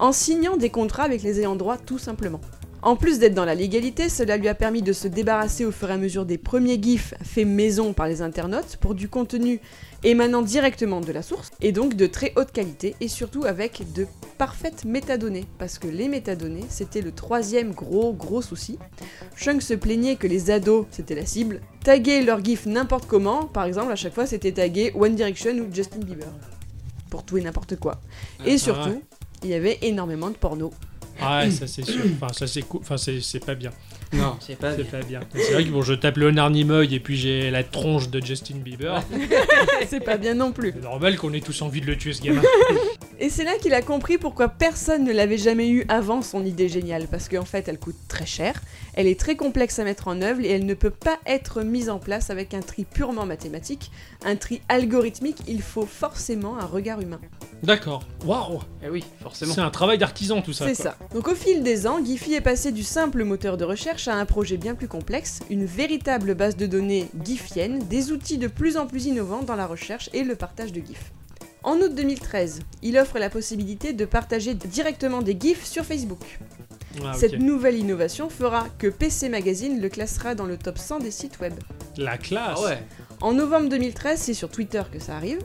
en 0.00 0.10
signant 0.10 0.56
des 0.56 0.68
contrats 0.68 1.04
avec 1.04 1.22
les 1.22 1.38
ayants 1.38 1.54
droit 1.54 1.76
tout 1.76 1.98
simplement. 1.98 2.40
En 2.86 2.94
plus 2.94 3.18
d'être 3.18 3.34
dans 3.34 3.44
la 3.44 3.56
légalité, 3.56 4.08
cela 4.08 4.36
lui 4.36 4.46
a 4.46 4.54
permis 4.54 4.80
de 4.80 4.92
se 4.92 5.08
débarrasser 5.08 5.64
au 5.64 5.72
fur 5.72 5.90
et 5.90 5.94
à 5.94 5.96
mesure 5.96 6.24
des 6.24 6.38
premiers 6.38 6.80
GIFs 6.80 7.14
faits 7.20 7.44
maison 7.44 7.92
par 7.92 8.06
les 8.06 8.22
internautes 8.22 8.76
pour 8.76 8.94
du 8.94 9.08
contenu 9.08 9.60
émanant 10.04 10.40
directement 10.40 11.00
de 11.00 11.10
la 11.10 11.22
source 11.22 11.50
et 11.60 11.72
donc 11.72 11.94
de 11.94 12.06
très 12.06 12.32
haute 12.36 12.52
qualité 12.52 12.94
et 13.00 13.08
surtout 13.08 13.42
avec 13.44 13.92
de 13.92 14.06
parfaites 14.38 14.84
métadonnées 14.84 15.46
parce 15.58 15.80
que 15.80 15.88
les 15.88 16.06
métadonnées 16.06 16.64
c'était 16.68 17.00
le 17.00 17.10
troisième 17.10 17.72
gros 17.72 18.12
gros 18.12 18.40
souci. 18.40 18.78
Chung 19.34 19.60
se 19.60 19.74
plaignait 19.74 20.14
que 20.14 20.28
les 20.28 20.52
ados, 20.52 20.86
c'était 20.92 21.16
la 21.16 21.26
cible, 21.26 21.62
taguaient 21.82 22.22
leur 22.22 22.44
gif 22.44 22.66
n'importe 22.66 23.06
comment, 23.06 23.46
par 23.46 23.64
exemple 23.64 23.90
à 23.90 23.96
chaque 23.96 24.14
fois 24.14 24.26
c'était 24.26 24.52
tagué 24.52 24.92
One 24.94 25.16
Direction 25.16 25.56
ou 25.58 25.74
Justin 25.74 25.98
Bieber. 26.04 26.28
Pour 27.10 27.24
tout 27.24 27.36
et 27.36 27.40
n'importe 27.40 27.74
quoi. 27.80 28.00
Et 28.46 28.54
Ah 28.54 28.58
surtout, 28.58 29.02
il 29.42 29.50
y 29.50 29.54
avait 29.54 29.78
énormément 29.82 30.30
de 30.30 30.36
porno. 30.36 30.70
Ah 31.20 31.44
ouais, 31.44 31.50
ça 31.50 31.66
c'est 31.66 31.84
sûr. 31.84 32.02
Enfin, 32.20 32.32
ça 32.32 32.46
c'est 32.46 32.62
cool. 32.62 32.80
Enfin, 32.82 32.96
c'est 32.96 33.20
c'est 33.20 33.44
pas 33.44 33.54
bien. 33.54 33.70
Non, 34.12 34.36
c'est 34.40 34.56
pas 34.56 34.70
C'est 34.76 34.82
bien. 34.82 35.00
pas 35.00 35.06
bien. 35.06 35.20
C'est 35.34 35.52
vrai 35.52 35.64
que 35.64 35.70
bon, 35.70 35.82
je 35.82 35.94
tape 35.94 36.16
Leonard 36.16 36.50
Nimoy 36.50 36.94
et 36.94 37.00
puis 37.00 37.16
j'ai 37.16 37.50
la 37.50 37.64
tronche 37.64 38.08
de 38.08 38.24
Justin 38.24 38.56
Bieber. 38.56 39.02
C'est 39.88 40.00
pas 40.00 40.16
bien 40.16 40.34
non 40.34 40.52
plus. 40.52 40.72
C'est 40.74 40.82
normal 40.82 41.16
qu'on 41.16 41.32
ait 41.32 41.40
tous 41.40 41.60
envie 41.62 41.80
de 41.80 41.86
le 41.86 41.96
tuer 41.96 42.12
ce 42.12 42.22
gamin. 42.22 42.42
Et 43.18 43.30
c'est 43.30 43.44
là 43.44 43.56
qu'il 43.56 43.72
a 43.72 43.80
compris 43.80 44.18
pourquoi 44.18 44.50
personne 44.50 45.02
ne 45.04 45.12
l'avait 45.12 45.38
jamais 45.38 45.70
eu 45.70 45.86
avant 45.88 46.20
son 46.20 46.44
idée 46.44 46.68
géniale, 46.68 47.08
parce 47.10 47.30
qu'en 47.30 47.46
fait 47.46 47.66
elle 47.66 47.78
coûte 47.78 47.96
très 48.08 48.26
cher, 48.26 48.60
elle 48.92 49.06
est 49.06 49.18
très 49.18 49.36
complexe 49.36 49.78
à 49.78 49.84
mettre 49.84 50.08
en 50.08 50.20
œuvre 50.20 50.42
et 50.42 50.50
elle 50.50 50.66
ne 50.66 50.74
peut 50.74 50.90
pas 50.90 51.18
être 51.24 51.62
mise 51.62 51.88
en 51.88 51.98
place 51.98 52.28
avec 52.28 52.52
un 52.52 52.60
tri 52.60 52.84
purement 52.84 53.24
mathématique, 53.24 53.90
un 54.22 54.36
tri 54.36 54.60
algorithmique, 54.68 55.38
il 55.48 55.62
faut 55.62 55.86
forcément 55.86 56.58
un 56.58 56.66
regard 56.66 57.00
humain. 57.00 57.18
D'accord. 57.62 58.02
Waouh. 58.26 58.60
Eh 58.84 58.90
oui, 58.90 59.02
forcément. 59.22 59.54
C'est 59.54 59.62
un 59.62 59.70
travail 59.70 59.96
d'artisan 59.96 60.42
tout 60.42 60.52
ça. 60.52 60.66
C'est 60.66 60.74
ça. 60.74 60.96
Donc 61.14 61.26
au 61.28 61.34
fil 61.34 61.62
des 61.62 61.86
ans, 61.86 62.04
Giphy 62.04 62.34
est 62.34 62.42
passé 62.42 62.70
du 62.70 62.82
simple 62.82 63.24
moteur 63.24 63.56
de 63.56 63.64
recherche 63.64 64.08
à 64.08 64.14
un 64.14 64.26
projet 64.26 64.58
bien 64.58 64.74
plus 64.74 64.88
complexe, 64.88 65.40
une 65.48 65.64
véritable 65.64 66.34
base 66.34 66.56
de 66.56 66.66
données 66.66 67.08
gifienne, 67.24 67.78
des 67.88 68.12
outils 68.12 68.36
de 68.36 68.46
plus 68.46 68.76
en 68.76 68.86
plus 68.86 69.06
innovants 69.06 69.42
dans 69.42 69.56
la 69.56 69.66
recherche 69.66 70.10
et 70.12 70.22
le 70.22 70.36
partage 70.36 70.72
de 70.72 70.80
GIFs. 70.80 71.12
En 71.66 71.78
août 71.78 71.92
2013, 71.96 72.60
il 72.82 72.96
offre 72.96 73.18
la 73.18 73.28
possibilité 73.28 73.92
de 73.92 74.04
partager 74.04 74.54
directement 74.54 75.20
des 75.20 75.36
GIFs 75.38 75.64
sur 75.64 75.84
Facebook. 75.84 76.38
Ah. 77.04 77.12
Cette 77.12 77.40
nouvelle 77.40 77.76
innovation 77.76 78.30
fera 78.30 78.68
que 78.78 78.86
PC 78.86 79.28
Magazine 79.28 79.80
le 79.80 79.88
classera 79.88 80.36
dans 80.36 80.46
le 80.46 80.58
top 80.58 80.78
100 80.78 81.00
des 81.00 81.10
sites 81.10 81.40
web. 81.40 81.54
La 81.96 82.18
classe. 82.18 82.60
Ah 82.62 82.66
ouais. 82.66 82.78
En 83.20 83.32
novembre 83.32 83.68
2013, 83.68 84.16
c'est 84.20 84.32
sur 84.32 84.48
Twitter 84.48 84.82
que 84.92 85.00
ça 85.00 85.16
arrive. 85.16 85.40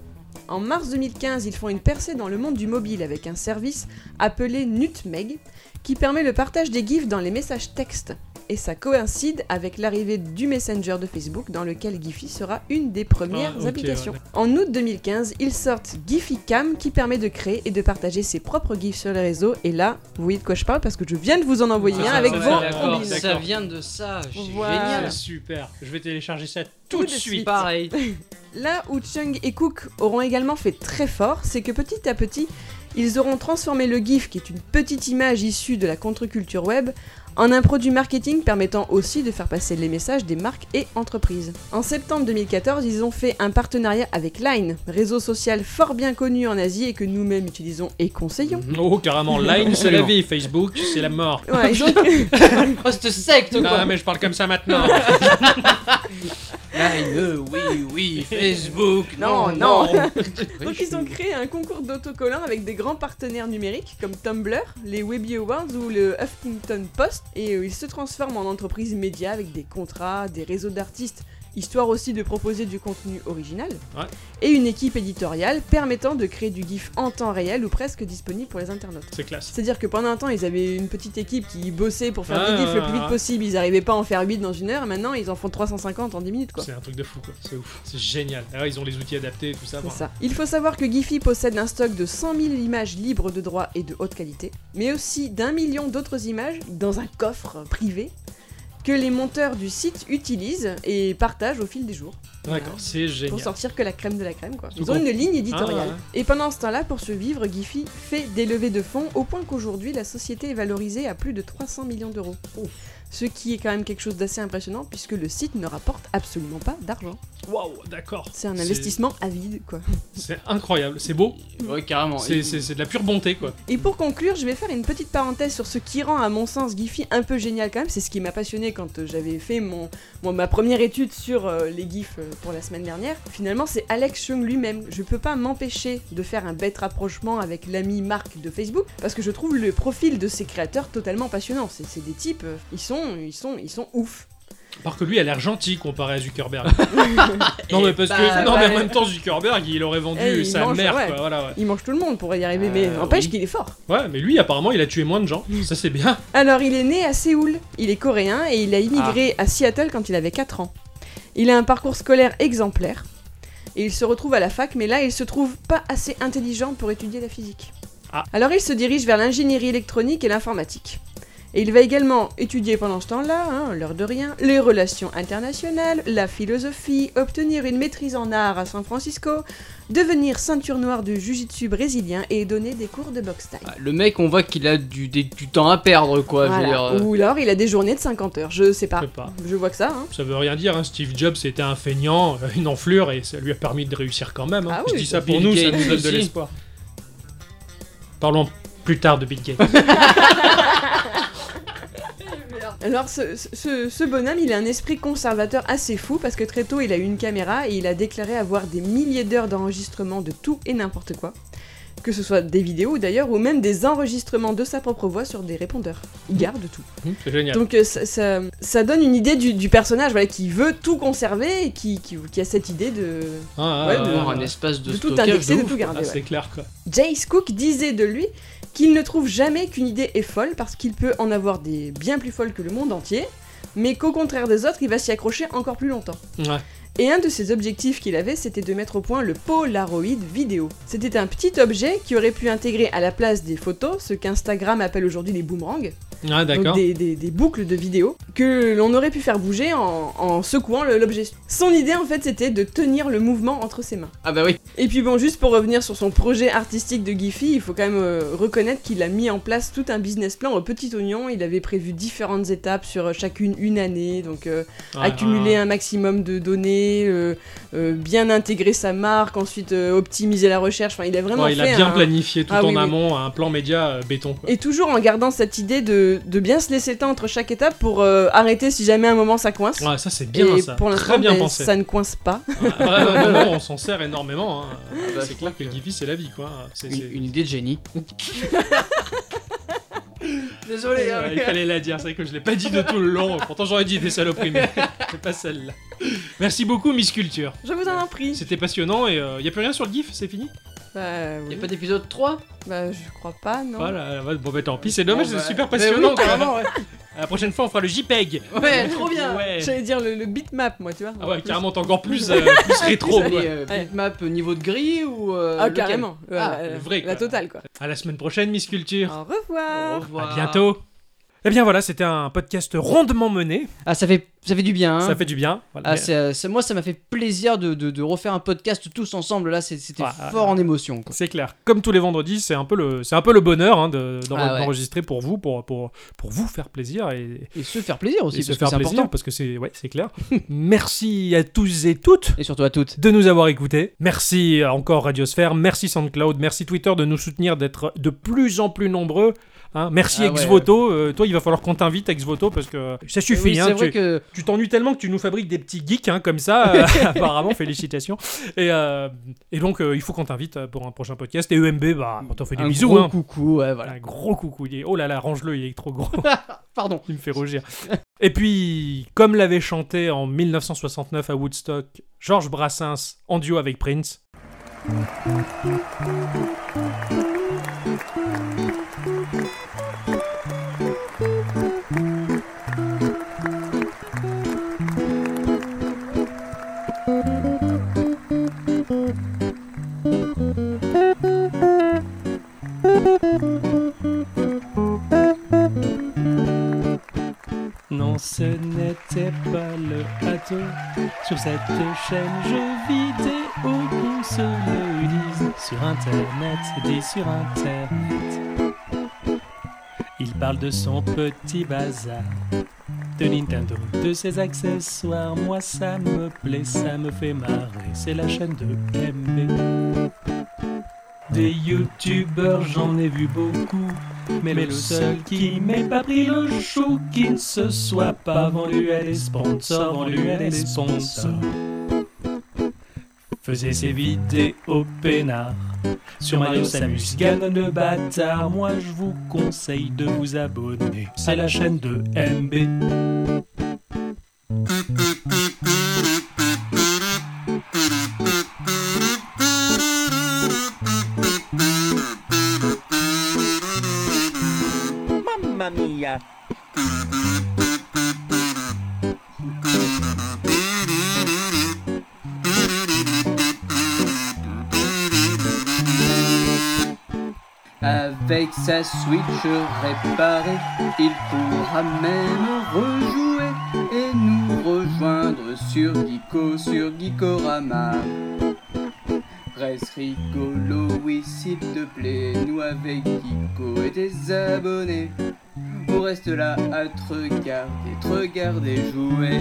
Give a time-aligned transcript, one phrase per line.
[0.47, 3.88] En mars 2015, ils font une percée dans le monde du mobile avec un service
[4.19, 5.39] appelé Nutmeg
[5.81, 8.15] qui permet le partage des GIFs dans les messages textes.
[8.51, 13.05] Et ça coïncide avec l'arrivée du Messenger de Facebook dans lequel Giphy sera une des
[13.05, 14.11] premières Ah, applications.
[14.11, 14.17] ouais.
[14.33, 18.41] En août 2015, ils sortent Giphy Cam qui permet de créer et de partager ses
[18.41, 19.55] propres GIFs sur les réseaux.
[19.63, 21.69] Et là, vous voyez de quoi je parle parce que je viens de vous en
[21.69, 24.19] envoyer Ah, un avec vos ça, vient de ça.
[24.53, 24.97] Voilà.
[24.97, 25.11] Génial.
[25.13, 25.69] Super.
[25.81, 27.21] Je vais télécharger ça Tout tout, de de suite.
[27.35, 27.45] suite.
[27.45, 27.89] Pareil.
[28.55, 32.49] Là où Chung et Cook auront également fait très fort, c'est que petit à petit,
[32.97, 36.89] ils auront transformé le GIF, qui est une petite image issue de la contre-culture web,
[37.38, 41.54] en un produit marketing permettant aussi de faire passer les messages des marques et entreprises.
[41.72, 46.48] En septembre 2014, ils ont fait un partenariat avec Line, réseau social fort bien connu
[46.48, 48.62] en Asie et que nous-mêmes utilisons et conseillons.
[48.78, 50.24] Oh, carrément, Line, c'est la vie.
[50.24, 51.41] Facebook, c'est la mort.
[51.52, 51.88] Ouais, ils ont-
[52.86, 53.86] Oh, cette secte Non, quoi.
[53.86, 54.84] mais je parle comme ça maintenant.
[56.84, 59.94] Euh, oui, oui, Facebook, Non, non, non.
[59.94, 60.12] non.
[60.65, 65.04] Donc ils ont créé un concours d'autocollants avec des grands partenaires numériques comme Tumblr, les
[65.04, 69.52] Webby Awards ou le Huffington Post et euh, ils se transforment en entreprise média avec
[69.52, 71.24] des contrats, des réseaux d'artistes,
[71.55, 74.03] histoire aussi de proposer du contenu original Ouais.
[74.41, 78.47] et une équipe éditoriale permettant de créer du GIF en temps réel ou presque disponible
[78.47, 79.03] pour les internautes.
[79.15, 79.51] C'est classe.
[79.53, 82.51] C'est-à-dire que pendant un temps, ils avaient une petite équipe qui bossait pour faire Ah,
[82.51, 83.43] des GIFs le plus vite possible.
[83.43, 84.85] Ils arrivaient pas à en faire 8 dans une heure.
[84.85, 86.63] Maintenant, ils en font 350 en 10 minutes, quoi.
[86.63, 87.33] C'est un truc de fou, quoi.
[87.47, 87.81] C'est ouf.
[87.83, 88.43] C'est génial.
[88.53, 89.77] Ah, ils ont les outils adaptés, tout ça.
[89.77, 89.89] C'est bon.
[89.89, 90.11] ça.
[90.21, 93.69] Il faut savoir que Giphy possède un stock de 100 000 images libres de droit
[93.75, 98.09] et de haute qualité, mais aussi d'un million d'autres images dans un coffre privé
[98.84, 102.13] que les monteurs du site utilisent et partagent au fil des jours
[102.44, 103.39] D'accord, c'est pour génial.
[103.39, 104.70] sortir que la crème de la crème quoi.
[104.76, 105.89] Ils ont une ligne éditoriale.
[105.91, 109.42] Ah, Et pendant ce temps-là, pour survivre, Giphy fait des levées de fonds au point
[109.44, 112.36] qu'aujourd'hui la société est valorisée à plus de 300 millions d'euros.
[113.13, 116.59] Ce qui est quand même quelque chose d'assez impressionnant puisque le site ne rapporte absolument
[116.59, 117.19] pas d'argent.
[117.49, 118.29] Waouh, d'accord.
[118.33, 119.81] C'est un investissement à vide, quoi.
[120.15, 121.33] C'est incroyable, c'est beau.
[121.67, 122.19] Ouais, carrément.
[122.19, 123.51] C'est Et- c'est- c'est de la pure bonté, quoi.
[123.67, 126.45] Et pour conclure, je vais faire une petite parenthèse sur ce qui rend, à mon
[126.45, 127.89] sens, Giphy un peu génial quand même.
[127.89, 129.89] C'est ce qui m'a passionné quand euh, j'avais fait mon,
[130.23, 133.15] mon- ma première étude sur euh, les GIFs euh, pour la semaine dernière.
[133.31, 134.83] Finalement, c'est Alex Chung lui-même.
[134.89, 139.13] Je peux pas m'empêcher de faire un bête rapprochement avec l'ami Marc de Facebook parce
[139.15, 141.67] que je trouve le profil de ces créateurs totalement passionnant.
[141.71, 144.27] C'est c'est des types, euh, ils sont, ils sont, ils sont ouf.
[144.83, 146.65] Par que lui a l'air gentil comparé à Zuckerberg.
[147.71, 148.45] non, mais parce bah, que.
[148.45, 151.08] Non, bah, mais en même temps, Zuckerberg, il aurait vendu il sa mange, mère, ouais.
[151.08, 151.15] quoi.
[151.17, 151.54] Voilà, ouais.
[151.58, 153.31] Il mange tout le monde pour y arriver, mais Euh, n'empêche oui.
[153.31, 153.75] qu'il est fort.
[153.89, 155.45] Ouais, mais lui, apparemment, il a tué moins de gens.
[155.63, 156.17] Ça, c'est bien.
[156.33, 159.43] Alors, il est né à Séoul, il est coréen et il a immigré Ah.
[159.43, 160.73] à Seattle quand il avait 4 ans.
[161.35, 163.04] Il a un parcours scolaire exemplaire
[163.75, 166.73] et il se retrouve à la fac, mais là, il se trouve pas assez intelligent
[166.73, 167.71] pour étudier la physique.
[168.13, 168.23] Ah.
[168.33, 170.99] Alors, il se dirige vers l'ingénierie électronique et l'informatique.
[171.54, 176.02] Et il va également étudier pendant ce temps-là, hein, l'heure de rien, les relations internationales,
[176.06, 179.29] la philosophie, obtenir une maîtrise en art à San Francisco,
[179.89, 183.60] devenir ceinture noire de jiu-jitsu brésilien et donner des cours de boxe thaï.
[183.65, 186.45] Ah, Le mec, on voit qu'il a du, des- du temps à perdre, quoi.
[186.45, 186.69] je veux Voilà.
[186.69, 186.99] dire, euh.
[187.02, 189.02] Ou alors il a des journées de 50 heures, je sais Je pas.
[189.02, 189.33] sais pas.
[189.45, 190.06] Je vois que ça, hein.
[190.15, 190.85] Ça veut rien dire, hein.
[190.85, 194.33] Steve Jobs c'était un feignant, euh, une enflure, et ça lui a permis de réussir
[194.33, 194.67] quand même.
[194.67, 194.77] hein.
[194.79, 196.12] Ah Je oui, dis ça Bill pour nous, ça Gates nous donne de aussi.
[196.12, 196.49] l'espoir.
[198.21, 198.47] Parlons
[198.85, 199.58] plus tard de Bill Gates.
[202.84, 206.63] Alors ce, ce- ce bonhomme, il a un esprit conservateur assez fou parce que très
[206.63, 210.21] tôt il a eu une caméra et il a déclaré avoir des milliers d'heures d'enregistrement
[210.21, 211.34] de tout et n'importe quoi.
[212.02, 215.44] Que ce soit des vidéos d'ailleurs ou même des enregistrements de sa propre voix sur
[215.44, 216.02] des répondeurs.
[216.32, 216.82] Il garde tout.
[217.06, 217.54] Hum, c'est génial.
[217.56, 220.98] Donc euh, ça, ça- ça donne une idée du, du personnage voilà, qui veut tout
[220.98, 223.19] conserver et qui, qui- qui a cette idée de,
[223.60, 224.34] Ah, ouais, ah, de- ah, Avoir ah.
[224.34, 225.69] un espace de, de tout stockage indexer, de ouf.
[225.69, 226.00] tout garder.
[226.00, 226.10] Ah, ouais.
[226.12, 226.63] c'est clair quoi.
[226.92, 228.25] Jace Cook disait de lui
[228.74, 232.19] qu'il ne trouve jamais qu'une idée est folle parce qu'il peut en avoir des bien
[232.19, 233.28] plus folles que le monde entier,
[233.76, 236.17] mais qu'au contraire des autres, il va s'y accrocher encore plus longtemps.
[236.40, 236.58] Ouais.
[237.02, 240.04] Et un de ses objectifs qu'il avait, c'était de mettre au point le Polaroid
[240.35, 240.69] vidéo.
[240.85, 244.81] C'était un petit objet qui aurait pu intégrer à la place des photos ce qu'Instagram
[244.81, 245.79] appelle aujourd'hui les boomerangs,
[246.29, 246.75] Ah, donc d'accord.
[246.75, 250.83] des, des- des boucles de vidéos, que l'on aurait pu faire bouger en, en secouant
[250.83, 251.23] l'objet.
[251.47, 254.12] Son idée en fait c'était de tenir le mouvement entre ses mains.
[254.23, 254.58] Ah bah oui.
[254.77, 257.81] Et puis bon, juste pour revenir sur son projet artistique de Giphy, il faut quand
[257.89, 261.29] même euh, reconnaître qu'il a mis en place tout un business plan au petit oignon.
[261.29, 265.56] Il avait prévu différentes étapes sur chacune une année, donc euh, Ouais, accumuler ouais.
[265.56, 267.35] un maximum de données, euh,
[267.73, 270.94] euh, bien intégrer sa marque, ensuite euh, optimiser la recherche.
[270.94, 272.75] Enfin, il a vraiment Ouais, il fait a bien un- planifié tout Ah en oui,
[272.75, 272.81] oui.
[272.83, 274.33] amont un plan média euh, béton.
[274.33, 274.50] Quoi.
[274.50, 277.52] Et toujours en gardant cette idée de, de bien se laisser le temps entre chaque
[277.52, 279.79] étape pour euh, arrêter si jamais à un moment ça coince.
[279.81, 280.73] Ouais, ça c'est bien Et ça.
[280.73, 281.63] pour l'instant, Très bien ben, pensé.
[281.63, 282.42] ça ne coince pas.
[282.62, 284.63] Ouais, ouais, non, on s'en sert énormément.
[284.63, 284.65] hein.
[285.15, 286.50] bah, c'est clair que le Giphy c'est la vie quoi.
[286.73, 287.79] C'est- Une, c'est- une idée de génie.
[290.67, 293.00] Désolé, hein, il fallait la dire, c'est vrai que je l'ai pas dit de tout
[293.00, 293.37] le long.
[293.46, 294.69] Pourtant j'aurais dit des saloperies, mais
[295.10, 295.73] c'est pas celle-là.
[296.42, 297.54] Merci beaucoup Miss Culture.
[297.63, 298.35] Je vous en prie.
[298.35, 300.50] C'était passionnant et il y a plus rien sur le GIF, c'est fini?
[300.94, 301.02] Bah,
[301.48, 301.54] oui.
[301.56, 303.77] Y'a pas d'épisode 3 Bah, je crois pas, non.
[303.77, 306.10] Voilà, bon bah tant pis, c'est dommage, Bon, c'est bah, super bah passionnant.
[306.10, 306.63] oui, carrément, ouais.
[307.17, 308.42] La prochaine fois on fera le JPEG.
[308.62, 309.35] Ouais, trop bien.
[309.37, 309.60] Ouais.
[309.62, 311.13] J'allais dire le, le bitmap, moi, tu vois.
[311.21, 313.21] Ah ouais, carrément, t'es encore plus, euh, plus rétro.
[313.21, 313.85] Euh, Ouais.
[313.85, 315.33] bitmap niveau de gris ou.
[315.35, 316.17] euh, Ah, carrément.
[316.29, 317.27] Ouais, Ah, la- le vrai, La quoi.
[317.27, 317.62] totale, quoi.
[317.79, 319.10] À la semaine prochaine, Miss Culture.
[319.13, 319.98] Au revoir.
[319.98, 320.31] Au revoir.
[320.31, 320.77] À bientôt.
[321.44, 323.67] Eh bien voilà, c'était un podcast rondement mené.
[323.87, 324.98] Ah, ça fait, ça fait du bien.
[324.98, 325.02] hein.
[325.02, 325.62] Ça fait du bien.
[325.73, 325.89] Voilà.
[325.89, 328.87] Ah, c'est, euh, c'est- moi, ça m'a fait plaisir de, de- de refaire un podcast
[328.94, 329.50] tous ensemble.
[329.50, 331.02] Là, c'est- c'était fort en émotion.
[331.02, 331.15] quoi.
[331.15, 331.56] C'est clair.
[331.65, 334.19] Comme tous les vendredis, c'est un peu le, c'est un peu le bonheur hein, de-
[334.29, 334.60] Ah ouais.
[334.60, 338.39] d'enregistrer pour vous, pour, pour, pour vous faire plaisir et, Et se faire plaisir aussi,
[338.39, 339.08] et se faire que c'est plaisir important.
[339.10, 340.10] parce que c'est, ouais, c'est clair.
[340.50, 343.00] Merci à tous et toutes Et surtout à toutes.
[343.00, 343.96] de nous avoir écoutés.
[344.00, 348.89] Merci encore Radiosphère, merci SoundCloud, merci Twitter de nous soutenir, d'être de plus en plus
[348.89, 349.33] nombreux.
[349.74, 349.90] Hein.
[349.92, 350.92] Merci Ah ouais, Exvoto.
[350.92, 353.44] Euh, toi, il va falloir qu'on t'invite Exvoto parce que ça suffit.
[353.44, 354.22] Oui, hein, c'est tu- vrai que.
[354.34, 357.54] Tu t'ennuies tellement que tu nous fabriques des petits geeks hein, comme ça, euh, apparemment,
[357.54, 358.17] félicitations.
[358.58, 359.10] Et, euh,
[359.52, 361.52] et donc, il faut qu'on t'invite pour un prochain podcast.
[361.52, 362.88] Et EMB, bah, on t'en fait des Un bisous.
[362.90, 363.10] gros hein.
[363.10, 363.94] coucou, ouais, voilà.
[363.94, 364.65] Un gros coucou.
[364.67, 366.10] Il est- Oh là là, range-le, il est trop gros.
[366.74, 367.02] Pardon.
[367.10, 367.62] il me fait rougir.
[368.22, 371.86] Et puis, comme l'avait chanté en 1969 à Woodstock,
[372.19, 374.24] Georges Brassens en duo avec Prince.
[398.42, 400.56] Ce n'était pas le bateau.
[401.27, 401.60] Sur cette
[402.10, 403.46] chaîne jeux vidéo
[403.92, 405.52] qu'on se le dise.
[405.60, 408.42] Sur internet, dit sur internet.
[410.19, 412.23] Il parle de son petit bazar.
[413.19, 415.35] de Nintendo, de ses accessoires.
[415.35, 417.92] Moi, ça me plaît, ça me fait marrer.
[417.94, 418.65] C'est la chaîne de
[419.12, 420.10] MB.
[421.29, 423.92] Des youtubeurs, j'en ai vu beaucoup.
[424.44, 428.92] Mais le seul qui m'ait pas pris le chou, qui ne se soit pas vendu
[428.92, 431.32] à des sponsors, vendu à des sponsors.
[433.42, 435.56] Faisait ses vidéos peinards.
[436.19, 438.50] Sur Mario Samus, gagne de bâtard.
[438.52, 441.08] Moi je vous conseille de vous abonner.
[441.15, 443.10] C'est la chaîne de MB.
[468.65, 469.43] Sa Switch
[469.81, 470.59] réparée,
[470.99, 473.51] il pourra même rejouer
[473.91, 477.93] et nous rejoindre sur Geeko, sur Geekorama.
[479.57, 485.12] Reste rigolo, oui s'il te plaît, nous avec Geeko et tes abonnés.
[485.89, 489.39] On reste là à te regarder, te regarder jouer.